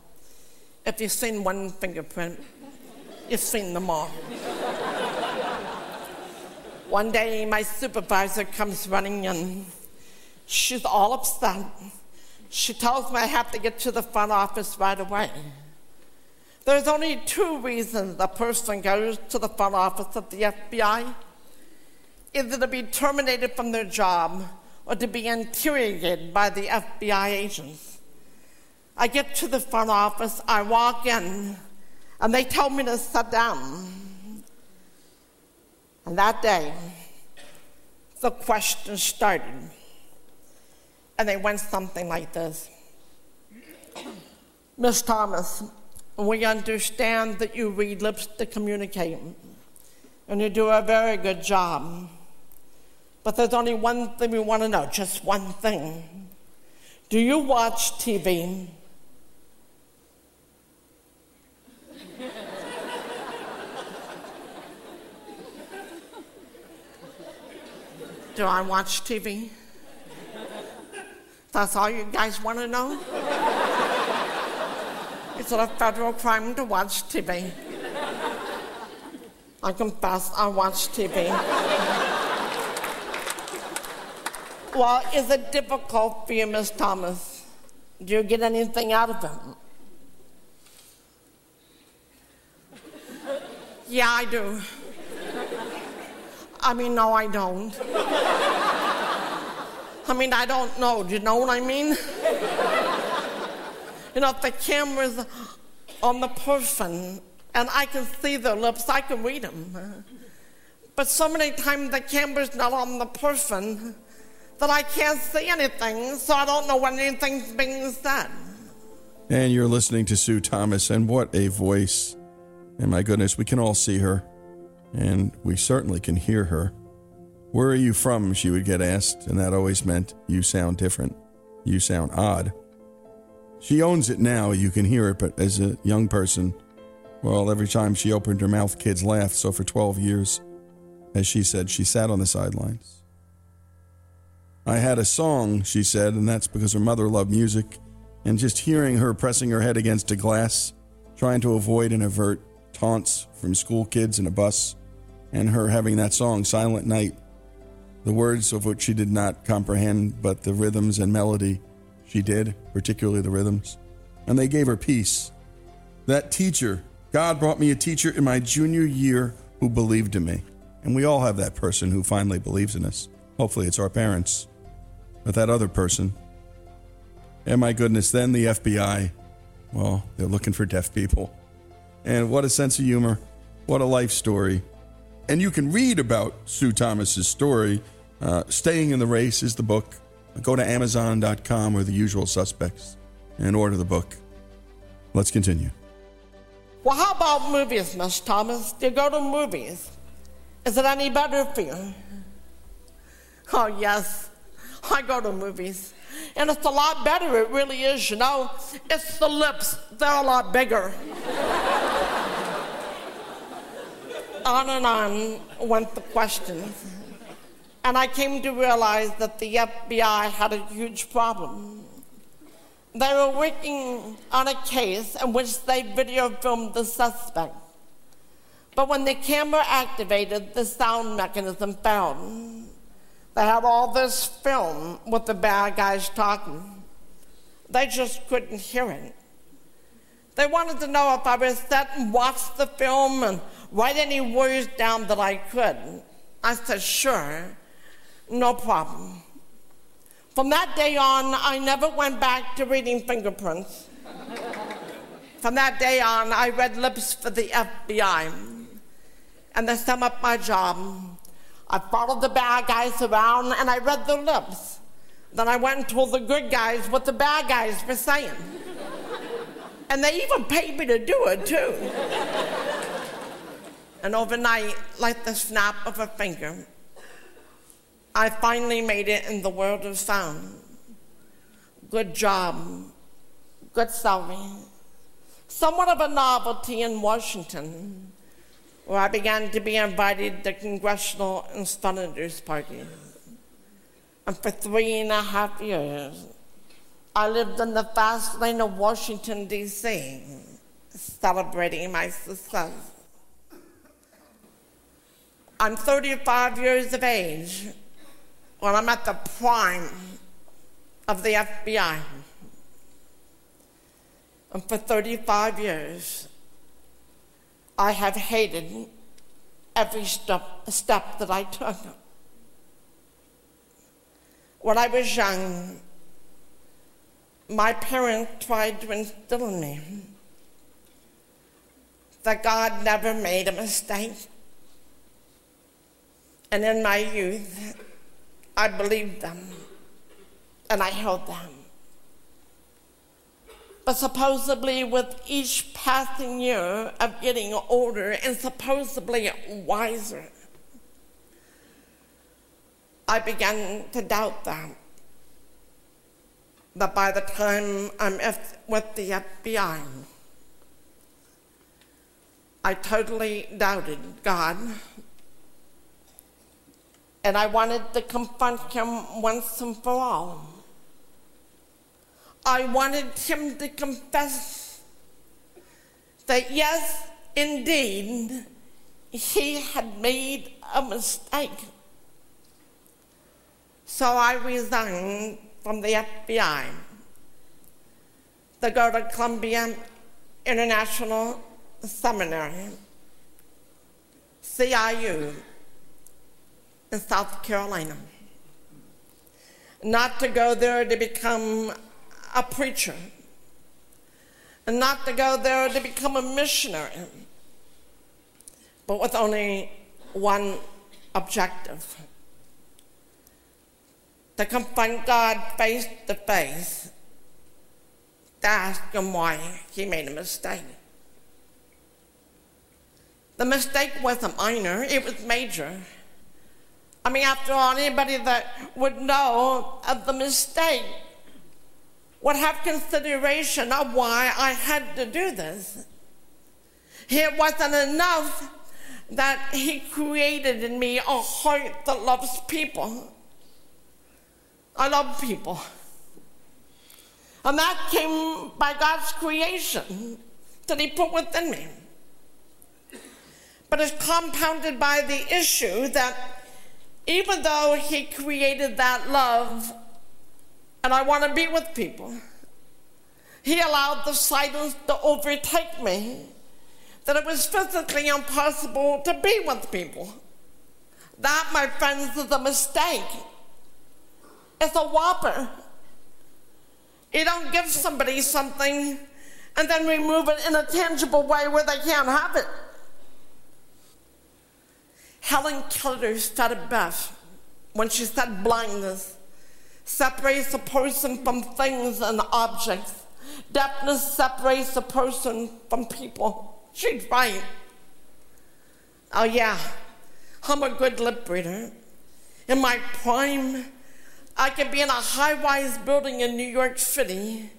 [0.87, 2.39] if you've seen one fingerprint,
[3.29, 4.09] you've seen them all.
[6.89, 9.67] One day, my supervisor comes running in.
[10.47, 11.67] She's all upset.
[12.49, 15.31] She tells me I have to get to the front office right away.
[16.65, 21.15] There's only two reasons a person goes to the front office of the FBI
[22.35, 24.45] either to be terminated from their job
[24.87, 27.99] or to be interrogated by the FBI agents.
[28.97, 31.57] I get to the front office, I walk in,
[32.21, 34.08] and they tell me to sit down.
[36.09, 36.73] And that day,
[38.23, 39.69] the questions started.
[41.19, 42.71] And they went something like this
[44.79, 45.65] Miss Thomas,
[46.17, 49.19] we understand that you read lips to communicate,
[50.29, 52.09] and you do a very good job.
[53.23, 56.31] But there's only one thing we want to know, just one thing.
[57.11, 58.69] Do you watch TV?
[68.39, 69.49] Do I watch TV?
[71.51, 72.97] That's all you guys want to know?
[75.37, 77.51] It's a federal crime to watch TV.
[79.61, 81.27] I confess I watch TV.
[84.77, 87.45] well, is it difficult for you, Miss Thomas?
[88.05, 89.33] Do you get anything out of it?
[93.89, 94.61] Yeah, I do.
[96.61, 97.75] I mean, no, I don't.
[100.09, 101.03] I mean, I don't know.
[101.03, 101.97] Do you know what I mean?
[104.15, 105.25] You know, if the camera's
[106.03, 107.21] on the person
[107.55, 110.05] and I can see their lips, I can read them.
[110.97, 113.95] But so many times the camera's not on the person
[114.59, 118.27] that I can't see anything, so I don't know when anything's being said.
[119.31, 122.17] And you're listening to Sue Thomas, and what a voice.
[122.79, 124.25] And my goodness, we can all see her,
[124.93, 126.73] and we certainly can hear her.
[127.51, 128.35] Where are you from?
[128.35, 131.17] She would get asked, and that always meant you sound different.
[131.65, 132.53] You sound odd.
[133.61, 136.55] She owns it now, you can hear it, but as a young person,
[137.23, 139.35] well, every time she opened her mouth, kids laughed.
[139.35, 140.41] So for 12 years,
[141.15, 143.03] as she said, she sat on the sidelines.
[144.67, 147.79] I had a song, she said, and that's because her mother loved music.
[148.25, 150.75] And just hearing her pressing her head against a glass,
[151.17, 152.41] trying to avoid and avert
[152.79, 154.77] taunts from school kids in a bus,
[155.33, 157.19] and her having that song, Silent Night,
[158.05, 161.61] the words of which she did not comprehend, but the rhythms and melody
[162.09, 163.77] She did, particularly the rhythms.
[164.27, 165.31] And they gave her peace.
[166.07, 170.43] That teacher, God brought me a teacher in my junior year who believed in me.
[170.83, 173.09] And we all have that person who finally believes in us.
[173.37, 174.49] Hopefully, it's our parents.
[175.25, 176.15] But that other person,
[177.45, 179.11] and my goodness, then the FBI,
[179.73, 181.35] well, they're looking for deaf people.
[182.05, 183.19] And what a sense of humor.
[183.67, 184.63] What a life story.
[185.29, 187.83] And you can read about Sue Thomas's story.
[188.21, 189.95] Uh, Staying in the Race is the book.
[190.43, 192.97] Go to Amazon.com or the usual suspects
[193.39, 194.17] and order the book.
[195.15, 195.71] Let's continue.
[196.85, 198.73] Well, how about movies, Miss Thomas?
[198.73, 199.91] Do you go to movies?
[200.65, 201.95] Is it any better for you?
[203.53, 204.31] Oh, yes.
[204.91, 205.93] I go to movies.
[206.37, 208.51] And it's a lot better, it really is, you know.
[208.91, 210.93] It's the lips, they're a lot bigger.
[214.45, 216.95] on and on went the questions.
[217.85, 221.85] And I came to realize that the FBI had a huge problem.
[222.95, 227.55] They were working on a case in which they video filmed the suspect.
[228.75, 232.17] But when the camera activated, the sound mechanism failed.
[233.39, 236.83] They had all this film with the bad guys talking.
[237.71, 239.15] They just couldn't hear it.
[240.35, 244.21] They wanted to know if I would sit and watch the film and write any
[244.21, 245.77] words down that I could.
[246.43, 247.57] I said, sure,
[248.29, 249.23] no problem.
[250.35, 253.87] From that day on, I never went back to reading fingerprints.
[255.37, 258.67] From that day on, I read lips for the FBI.
[259.55, 261.18] And to sum up my job,
[261.71, 264.79] I followed the bad guys around and I read their lips.
[265.33, 268.31] Then I went and told the good guys what the bad guys were saying.
[269.91, 271.75] And they even paid me to do it, too.
[274.03, 276.67] and overnight, like the snap of a finger,
[278.15, 280.63] I finally made it in the world of sound.
[281.91, 282.93] Good job.
[283.73, 284.37] Good salary.
[285.47, 288.13] Somewhat of a novelty in Washington,
[288.89, 292.87] where I began to be invited to congressional and senators' parties.
[294.27, 296.25] And for three and a half years,
[297.15, 300.23] I lived in the fast lane of Washington, D.C.,
[300.89, 302.73] celebrating my success.
[305.61, 307.67] I'm 35 years of age
[308.59, 309.91] when I'm at the prime
[311.07, 311.99] of the FBI.
[314.51, 316.28] And for 35 years,
[317.79, 318.89] I have hated
[319.77, 321.77] every step, step that I took.
[324.61, 325.81] When I was young,
[327.49, 329.81] my parents tried to instill in me
[332.25, 334.27] that God never made a mistake.
[336.51, 337.77] And in my youth,
[338.57, 339.39] I believed them
[340.69, 341.58] and I held them.
[343.89, 349.31] But supposedly, with each passing year of getting older and supposedly
[349.65, 350.29] wiser,
[353.09, 354.77] I began to doubt them.
[356.77, 358.21] That by the time I'm
[358.67, 359.81] with the FBI,
[362.63, 364.59] I totally doubted God.
[367.25, 370.58] And I wanted to confront him once and for all.
[372.45, 374.81] I wanted him to confess
[376.27, 378.47] that, yes, indeed,
[379.11, 381.59] he had made a mistake.
[383.85, 386.65] So I resigned from the FBI
[388.61, 389.75] to go to Columbia
[390.45, 391.41] International
[391.81, 392.71] Seminary,
[394.43, 395.35] CIU,
[396.91, 397.97] in South Carolina.
[399.83, 401.73] Not to go there to become
[402.35, 402.95] a preacher,
[404.67, 406.93] and not to go there to become a missionary,
[408.87, 409.71] but with only
[410.13, 410.57] one
[411.15, 411.97] objective
[414.39, 416.91] to confront God face to face,
[418.41, 419.37] to ask Him why
[419.73, 420.63] He made a mistake.
[423.37, 425.81] The mistake wasn't minor, it was major.
[427.05, 430.85] I mean, after all, anybody that would know of the mistake
[432.21, 435.87] would have consideration of why I had to do this.
[437.09, 438.51] It wasn't enough
[439.11, 443.13] that He created in me a heart that loves people.
[444.77, 445.61] I love people.
[447.45, 450.19] And that came by God's creation
[450.67, 451.67] that He put within me.
[453.71, 456.45] But it's compounded by the issue that
[457.07, 459.73] even though He created that love
[460.85, 462.15] and I want to be with people.
[463.43, 466.27] He allowed the silence to overtake me,
[467.05, 470.13] that it was physically impossible to be with people.
[471.19, 473.03] That, my friends, is a mistake.
[474.61, 475.49] It's a whopper.
[477.13, 478.99] You don't give somebody something
[479.57, 482.47] and then remove it in a tangible way where they can't have it.
[485.21, 487.13] Helen Keller said it best
[487.73, 489.18] when she said blindness
[489.89, 493.07] separates a person from things and objects.
[493.51, 496.63] Deafness separates a person from people.
[496.75, 497.43] She's right.
[499.13, 499.59] Oh, yeah,
[500.47, 501.73] I'm a good lip reader.
[502.47, 503.65] In my prime,
[504.37, 507.51] I could be in a high rise building in New York City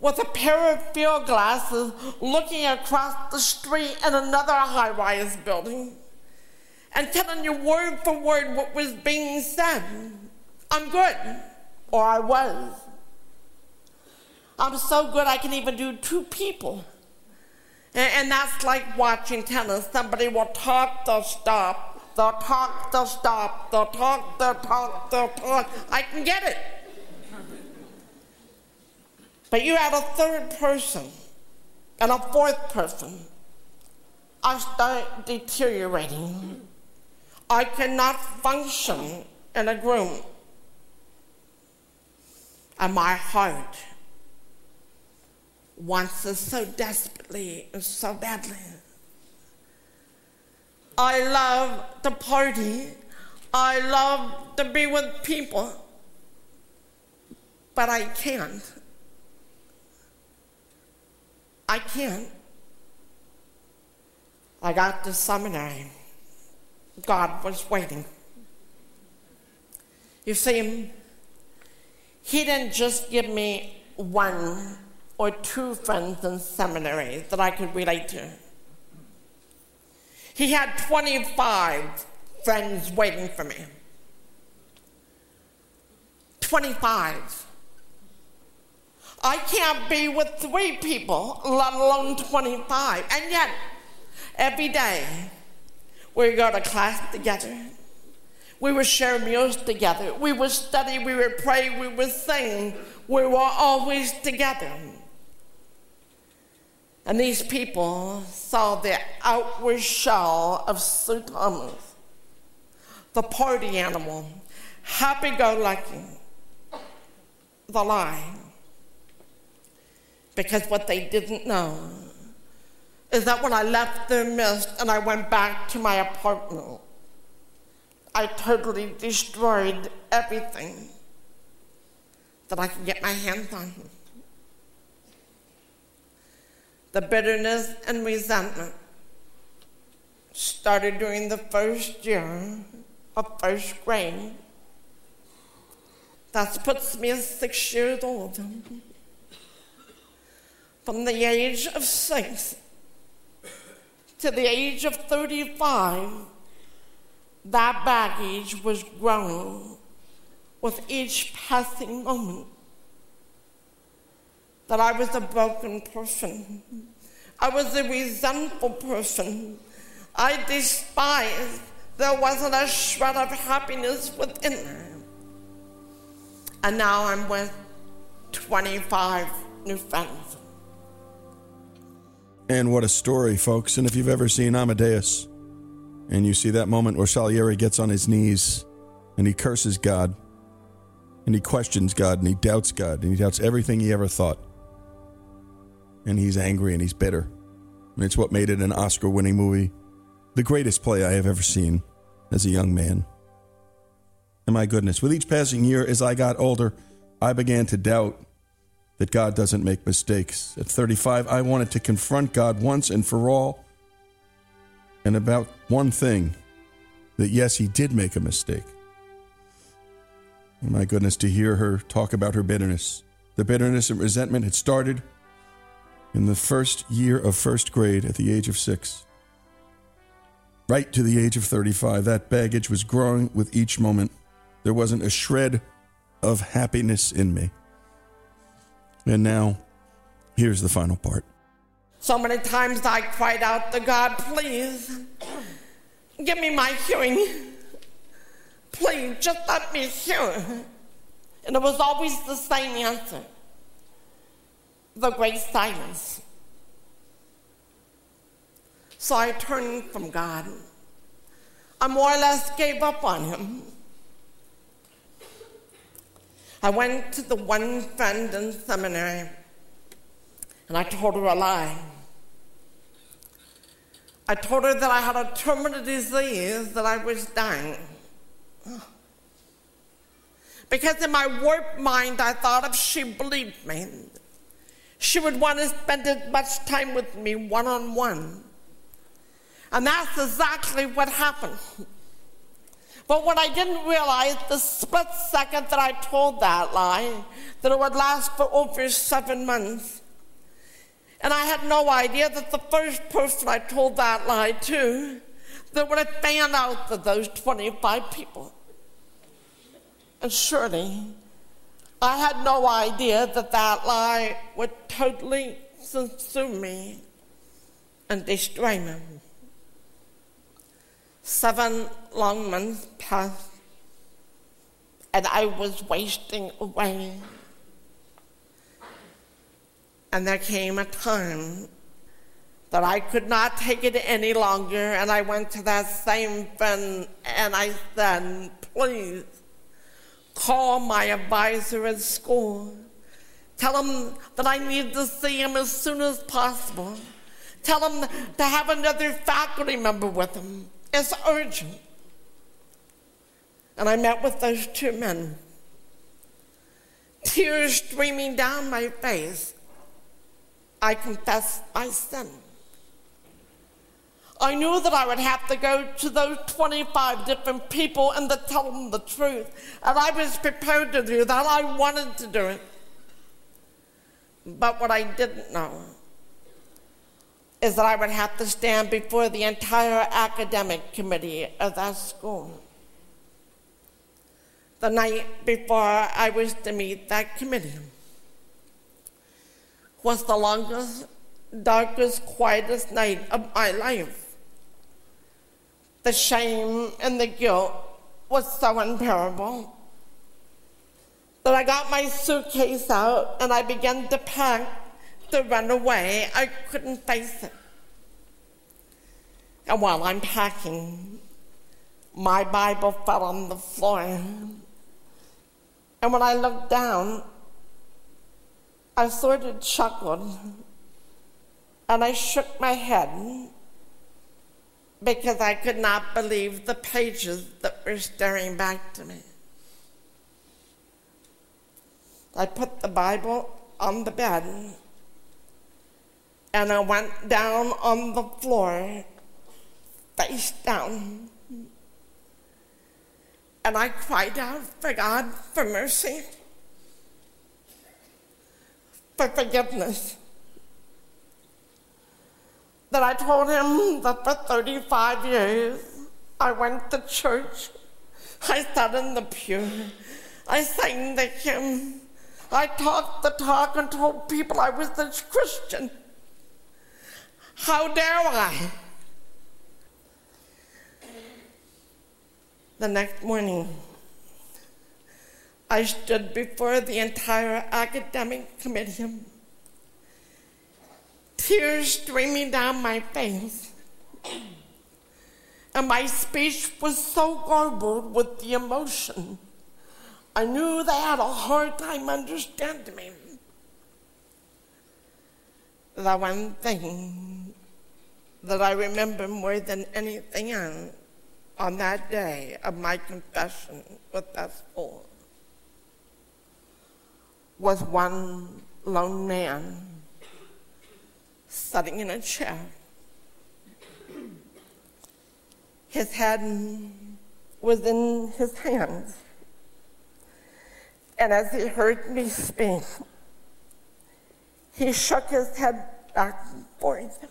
[0.00, 5.96] with a pair of field glasses looking across the street at another high rise building
[6.94, 9.82] and telling you word for word what was being said.
[10.70, 11.16] I'm good,
[11.90, 12.72] or I was.
[14.58, 16.84] I'm so good I can even do two people.
[17.94, 19.88] And, and that's like watching tennis.
[19.92, 22.14] Somebody will talk, they'll stop.
[22.16, 23.70] They'll talk, they'll stop.
[23.70, 25.70] They'll talk, they'll talk, they'll talk.
[25.90, 26.56] I can get it.
[29.50, 31.06] But you add a third person
[31.98, 33.18] and a fourth person.
[34.42, 36.66] I start deteriorating.
[37.48, 39.24] I cannot function
[39.54, 40.20] in a room.
[42.78, 43.76] And my heart
[45.76, 48.56] wants it so desperately and so badly.
[50.98, 52.88] I love to party.
[53.52, 55.72] I love to be with people.
[57.74, 58.62] But I can't.
[61.68, 62.28] I can't.
[64.62, 65.90] I got to seminary.
[67.04, 68.04] God was waiting.
[70.24, 70.90] You see,
[72.26, 74.78] He didn't just give me one
[75.16, 78.32] or two friends in seminary that I could relate to.
[80.34, 82.04] He had 25
[82.44, 83.54] friends waiting for me.
[86.40, 87.46] 25.
[89.22, 93.04] I can't be with three people, let alone 25.
[93.08, 93.50] And yet,
[94.34, 95.06] every day,
[96.16, 97.66] we go to class together.
[98.58, 100.14] We would share meals together.
[100.14, 102.74] We would study, we would pray, we would sing.
[103.06, 104.72] We were always together.
[107.04, 111.94] And these people saw the outward shell of Sue Thomas,
[113.12, 114.28] the party animal,
[114.82, 116.04] happy go lucky,
[117.68, 118.34] the lie.
[120.34, 121.78] Because what they didn't know
[123.12, 126.80] is that when I left their midst and I went back to my apartment,
[128.16, 130.88] I totally destroyed everything
[132.48, 133.74] that I could get my hands on.
[136.92, 138.72] The bitterness and resentment
[140.32, 142.64] started during the first year
[143.14, 144.32] of first grade.
[146.32, 148.40] That puts me at six years old.
[150.84, 152.56] From the age of six
[154.20, 156.35] to the age of 35,
[157.50, 159.76] that baggage was growing
[160.60, 162.46] with each passing moment.
[164.68, 166.62] That I was a broken person.
[167.38, 169.58] I was a resentful person.
[170.14, 171.60] I despised.
[171.98, 175.02] There wasn't a shred of happiness within me.
[176.64, 177.52] And now I'm with
[178.32, 179.28] 25
[179.64, 180.36] new friends.
[182.48, 183.78] And what a story, folks.
[183.78, 185.28] And if you've ever seen Amadeus,
[186.08, 188.64] and you see that moment where Salieri gets on his knees
[189.16, 190.14] and he curses God,
[191.24, 194.38] and he questions God, and he doubts God, and he doubts everything he ever thought.
[196.04, 197.28] And he's angry and he's bitter.
[197.96, 199.72] And it's what made it an Oscar winning movie.
[200.34, 201.82] The greatest play I have ever seen
[202.30, 203.04] as a young man.
[204.46, 206.74] And my goodness, with each passing year as I got older,
[207.20, 208.20] I began to doubt
[208.98, 210.56] that God doesn't make mistakes.
[210.58, 213.64] At 35, I wanted to confront God once and for all
[215.06, 216.34] and about one thing
[217.16, 218.64] that yes, he did make a mistake.
[220.60, 223.04] My goodness, to hear her talk about her bitterness.
[223.36, 225.04] The bitterness and resentment had started
[226.12, 229.06] in the first year of first grade at the age of six.
[230.68, 234.10] Right to the age of 35, that baggage was growing with each moment.
[234.64, 235.62] There wasn't a shred
[236.20, 237.52] of happiness in me.
[239.06, 239.58] And now,
[240.36, 241.24] here's the final part.
[242.06, 245.00] So many times I cried out to God, please,
[246.24, 247.26] give me my hearing.
[248.70, 250.32] Please, just let me hear.
[251.44, 253.20] And it was always the same answer
[254.94, 256.22] the great silence.
[258.98, 260.46] So I turned from God.
[261.80, 263.62] I more or less gave up on Him.
[266.62, 269.28] I went to the one friend in seminary
[270.68, 271.76] and I told her a lie.
[274.28, 277.78] I told her that I had a terminal disease, that I was dying.
[280.68, 283.86] Because in my warped mind, I thought if she believed me,
[284.98, 288.42] she would want to spend as much time with me one on one.
[289.70, 291.58] And that's exactly what happened.
[293.06, 297.24] But what I didn't realize the split second that I told that lie,
[297.62, 300.00] that it would last for over seven months.
[301.20, 305.20] And I had no idea that the first person I told that lie to,
[305.72, 308.52] that would have found out that those 25 people.
[310.20, 311.14] And surely,
[312.00, 315.56] I had no idea that that lie would totally
[315.90, 317.00] consume me
[318.08, 318.96] and destroy me.
[321.22, 323.50] Seven long months passed,
[325.12, 327.14] and I was wasting away.
[330.16, 331.68] And there came a time
[332.70, 337.06] that I could not take it any longer, and I went to that same friend
[337.26, 339.24] and I said, Please
[340.34, 342.74] call my advisor at school.
[343.58, 346.96] Tell him that I need to see him as soon as possible.
[347.62, 348.08] Tell him
[348.38, 350.70] to have another faculty member with him.
[350.94, 351.78] It's urgent.
[353.76, 355.36] And I met with those two men,
[357.22, 359.52] tears streaming down my face.
[360.86, 362.28] I confessed my sin.
[364.40, 368.40] I knew that I would have to go to those 25 different people and to
[368.46, 369.78] tell them the truth.
[369.82, 371.44] And I was prepared to do that.
[371.44, 372.60] I wanted to do it.
[374.46, 375.72] But what I didn't know
[377.60, 382.62] is that I would have to stand before the entire academic committee of that school.
[384.78, 387.80] The night before I was to meet that committee
[390.06, 391.04] was the longest,
[391.64, 394.36] darkest, quietest night of my life.
[396.04, 397.72] The shame and the guilt
[398.28, 399.76] was so unbearable
[401.42, 404.68] that I got my suitcase out and I began to pack
[405.32, 406.30] to run away.
[406.36, 407.52] I couldn't face it.
[409.66, 411.18] And while I'm packing,
[412.14, 414.20] my Bible fell on the floor.
[416.00, 417.24] And when I looked down,
[418.96, 420.38] I sort of chuckled
[421.88, 423.10] and I shook my head
[425.02, 429.20] because I could not believe the pages that were staring back to me.
[432.34, 434.74] I put the Bible on the bed
[436.54, 439.04] and I went down on the floor,
[440.16, 441.28] face down.
[443.62, 446.22] And I cried out for God for mercy,
[449.16, 450.16] for forgiveness.
[452.90, 455.80] That I told him that for 35 years
[456.40, 457.70] I went to church,
[458.48, 459.68] I sat in the pew,
[460.46, 462.00] I sang the hymn,
[462.52, 465.90] I talked the talk and told people I was a Christian.
[467.56, 468.70] How dare I?
[472.78, 473.68] The next morning,
[475.68, 479.18] I stood before the entire academic committee,
[481.36, 483.72] tears streaming down my face.
[485.74, 489.38] And my speech was so garbled with the emotion.
[490.34, 493.10] I knew they had a hard time understanding me.
[495.96, 497.54] The one thing
[498.42, 500.94] that I remember more than anything else
[501.58, 503.82] on that day of my confession
[504.12, 505.04] with that school
[507.58, 509.86] was one lone man
[511.48, 512.58] sitting in a chair.
[515.88, 516.40] His head
[517.60, 519.16] was in his hands.
[521.18, 522.82] And as he heard me speak,
[524.74, 525.82] he shook his head
[526.14, 527.26] back and forth.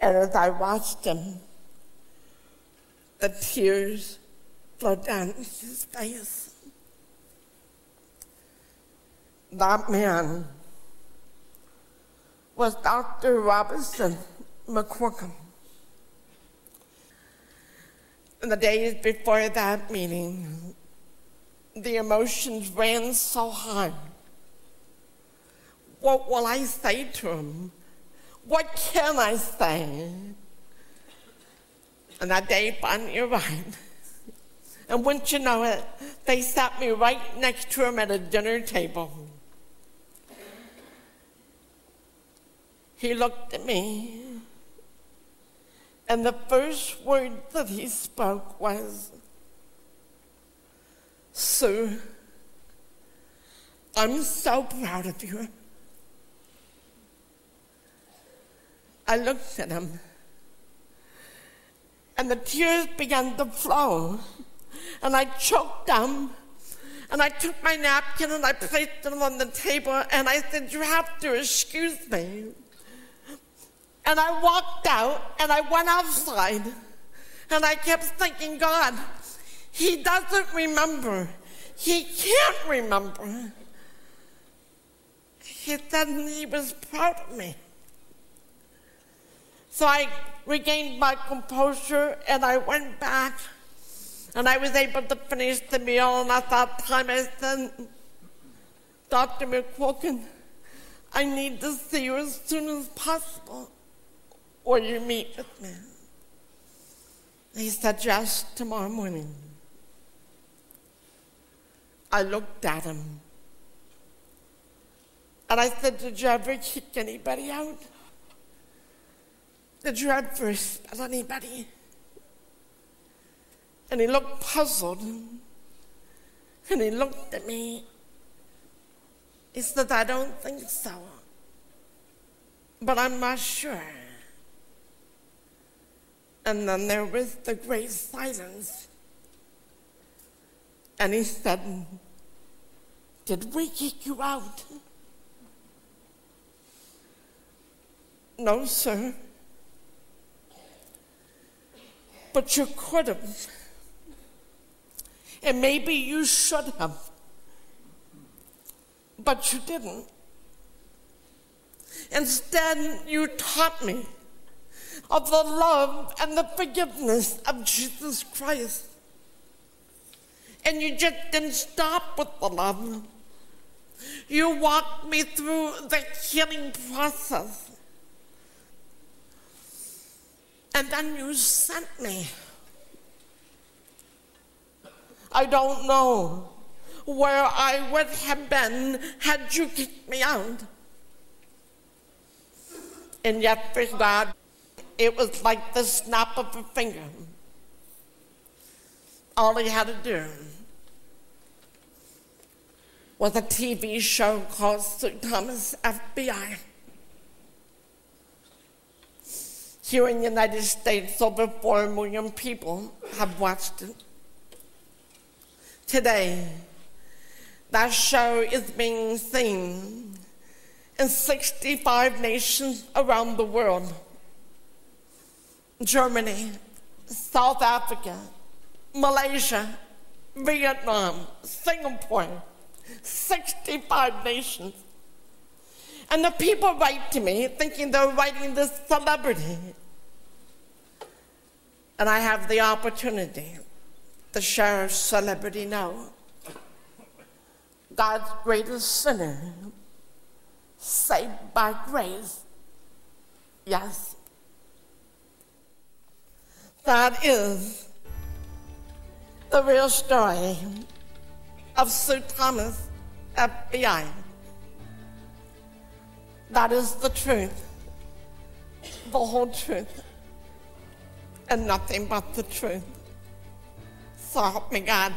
[0.00, 1.40] And as I watched him,
[3.18, 4.18] the tears
[4.78, 6.53] flowed down his face.
[9.56, 10.48] That man
[12.56, 13.40] was Dr.
[13.40, 14.16] Robertson
[14.68, 15.30] McQuilkin.
[18.42, 20.74] In the days before that meeting,
[21.76, 23.92] the emotions ran so high.
[26.00, 27.70] What will I say to him?
[28.44, 30.10] What can I say?
[32.20, 33.76] And that day, Bonnie arrived.
[34.88, 35.84] And wouldn't you know it,
[36.24, 39.23] they sat me right next to him at a dinner table.
[42.96, 44.20] He looked at me,
[46.08, 49.10] and the first word that he spoke was,
[51.32, 51.98] Sue,
[53.96, 55.48] I'm so proud of you.
[59.06, 60.00] I looked at him,
[62.16, 64.20] and the tears began to flow,
[65.02, 66.30] and I choked them.
[67.10, 70.72] And I took my napkin and I placed it on the table, and I said,
[70.72, 72.46] You have to excuse me.
[74.06, 76.62] And I walked out and I went outside,
[77.50, 78.94] and I kept thinking, God,
[79.70, 81.28] he doesn't remember.
[81.76, 83.52] He can't remember.
[85.42, 87.54] He said he was proud of me.
[89.70, 90.08] So I
[90.46, 93.40] regained my composure and I went back
[94.36, 96.20] and I was able to finish the meal.
[96.20, 97.72] And at that time I said,
[99.10, 99.46] Dr.
[99.46, 100.22] McQuilkin,
[101.12, 103.70] I need to see you as soon as possible.
[104.64, 105.68] Will you meet with me?
[107.54, 109.32] He said, Yes, tomorrow morning.
[112.10, 113.20] I looked at him
[115.50, 117.78] and I said, Did you ever kick anybody out?
[119.82, 121.68] Did you ever spell anybody?
[123.90, 125.00] And he looked puzzled.
[126.70, 127.84] And he looked at me.
[129.52, 130.92] He said, I don't think so.
[132.80, 133.82] But I'm not sure.
[136.44, 138.88] And then there was the great silence.
[140.98, 141.60] And he said,
[143.24, 144.64] Did we kick you out?
[148.38, 149.14] No, sir.
[152.32, 153.46] But you could have.
[155.42, 156.98] And maybe you should have.
[159.18, 160.06] But you didn't.
[162.10, 164.04] Instead, you taught me
[165.10, 168.86] of the love and the forgiveness of Jesus Christ.
[170.64, 173.02] And you just didn't stop with the love.
[174.28, 177.70] You walked me through the healing process.
[180.74, 182.26] And then you sent me.
[185.30, 186.48] I don't know
[187.04, 190.64] where I would have been had you kicked me out.
[193.24, 194.34] And yet, for God,
[194.98, 197.02] it was like the snap of a finger.
[199.36, 200.24] All he had to do
[203.18, 206.58] was a TV show called Sue Thomas FBI.
[209.86, 213.94] Here in the United States, over 4 million people have watched it.
[215.86, 216.48] Today,
[217.70, 220.14] that show is being seen
[220.98, 223.92] in 65 nations around the world
[225.84, 226.50] Germany,
[227.06, 228.18] South Africa,
[228.94, 229.68] Malaysia,
[230.34, 232.42] Vietnam, Singapore,
[233.02, 234.74] 65 nations.
[236.10, 239.58] And the people write to me thinking they're writing this celebrity.
[241.98, 243.58] And I have the opportunity
[244.32, 245.94] to share celebrity now.
[247.94, 249.54] God's greatest sinner,
[250.76, 252.40] saved by grace.
[253.64, 254.13] Yes.
[256.84, 257.88] That is
[259.50, 260.58] the real story
[261.78, 262.88] of Sue Thomas,
[263.38, 264.04] FBI.
[266.50, 267.66] That is the truth,
[269.10, 270.02] the whole truth,
[271.48, 272.84] and nothing but the truth.
[274.18, 275.14] So help me God.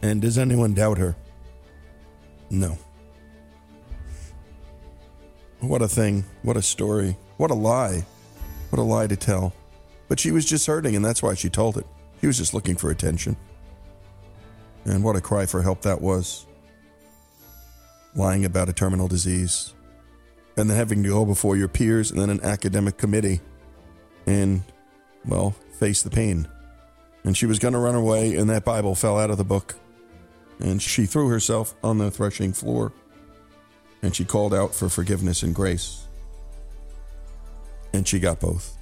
[0.00, 1.14] And does anyone doubt her?
[2.48, 2.78] No.
[5.60, 6.24] What a thing.
[6.42, 7.16] What a story.
[7.36, 8.06] What a lie.
[8.70, 9.52] What a lie to tell.
[10.08, 11.86] But she was just hurting, and that's why she told it.
[12.20, 13.36] She was just looking for attention.
[14.84, 16.46] And what a cry for help that was.
[18.14, 19.74] Lying about a terminal disease.
[20.56, 23.40] And then having to go before your peers and then an academic committee
[24.26, 24.62] and,
[25.26, 26.48] well, face the pain.
[27.24, 29.74] And she was going to run away, and that Bible fell out of the book.
[30.60, 32.92] And she threw herself on the threshing floor.
[34.02, 36.06] And she called out for forgiveness and grace.
[37.92, 38.75] And she got both.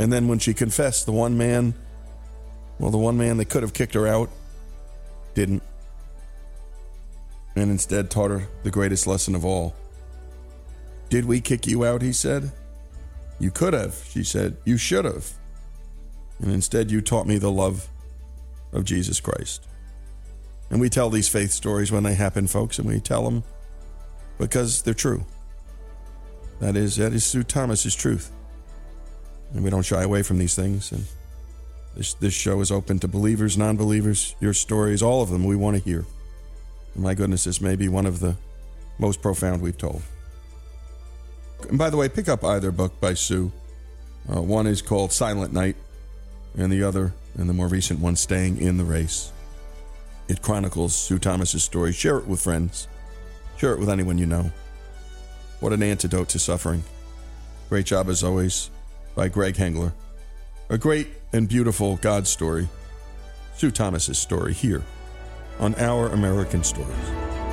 [0.00, 1.74] And then when she confessed, the one man,
[2.78, 4.30] well, the one man that could have kicked her out,
[5.34, 5.62] didn't.
[7.54, 9.76] And instead taught her the greatest lesson of all.
[11.10, 12.00] Did we kick you out?
[12.00, 12.50] He said.
[13.38, 14.56] You could have, she said.
[14.64, 15.32] You should have.
[16.38, 17.86] And instead, you taught me the love
[18.72, 19.66] of Jesus Christ.
[20.70, 23.44] And we tell these faith stories when they happen, folks, and we tell them
[24.38, 25.26] because they're true.
[26.58, 28.32] That is, that is Sue Thomas's truth.
[29.52, 30.92] And we don't shy away from these things.
[30.92, 31.04] And
[31.96, 35.56] this, this show is open to believers, non believers, your stories, all of them we
[35.56, 36.04] want to hear.
[36.94, 38.36] And my goodness, this may be one of the
[38.98, 40.02] most profound we've told.
[41.68, 43.52] And by the way, pick up either book by Sue.
[44.32, 45.76] Uh, one is called Silent Night,
[46.56, 49.32] and the other, and the more recent one, Staying in the Race.
[50.28, 51.92] It chronicles Sue Thomas's story.
[51.92, 52.86] Share it with friends.
[53.56, 54.50] Share it with anyone you know.
[55.58, 56.84] What an antidote to suffering.
[57.68, 58.70] Great job as always
[59.20, 59.92] by Greg Hengler.
[60.70, 62.70] A great and beautiful God story.
[63.54, 64.82] Sue Thomas's story here
[65.58, 67.49] on Our American Stories.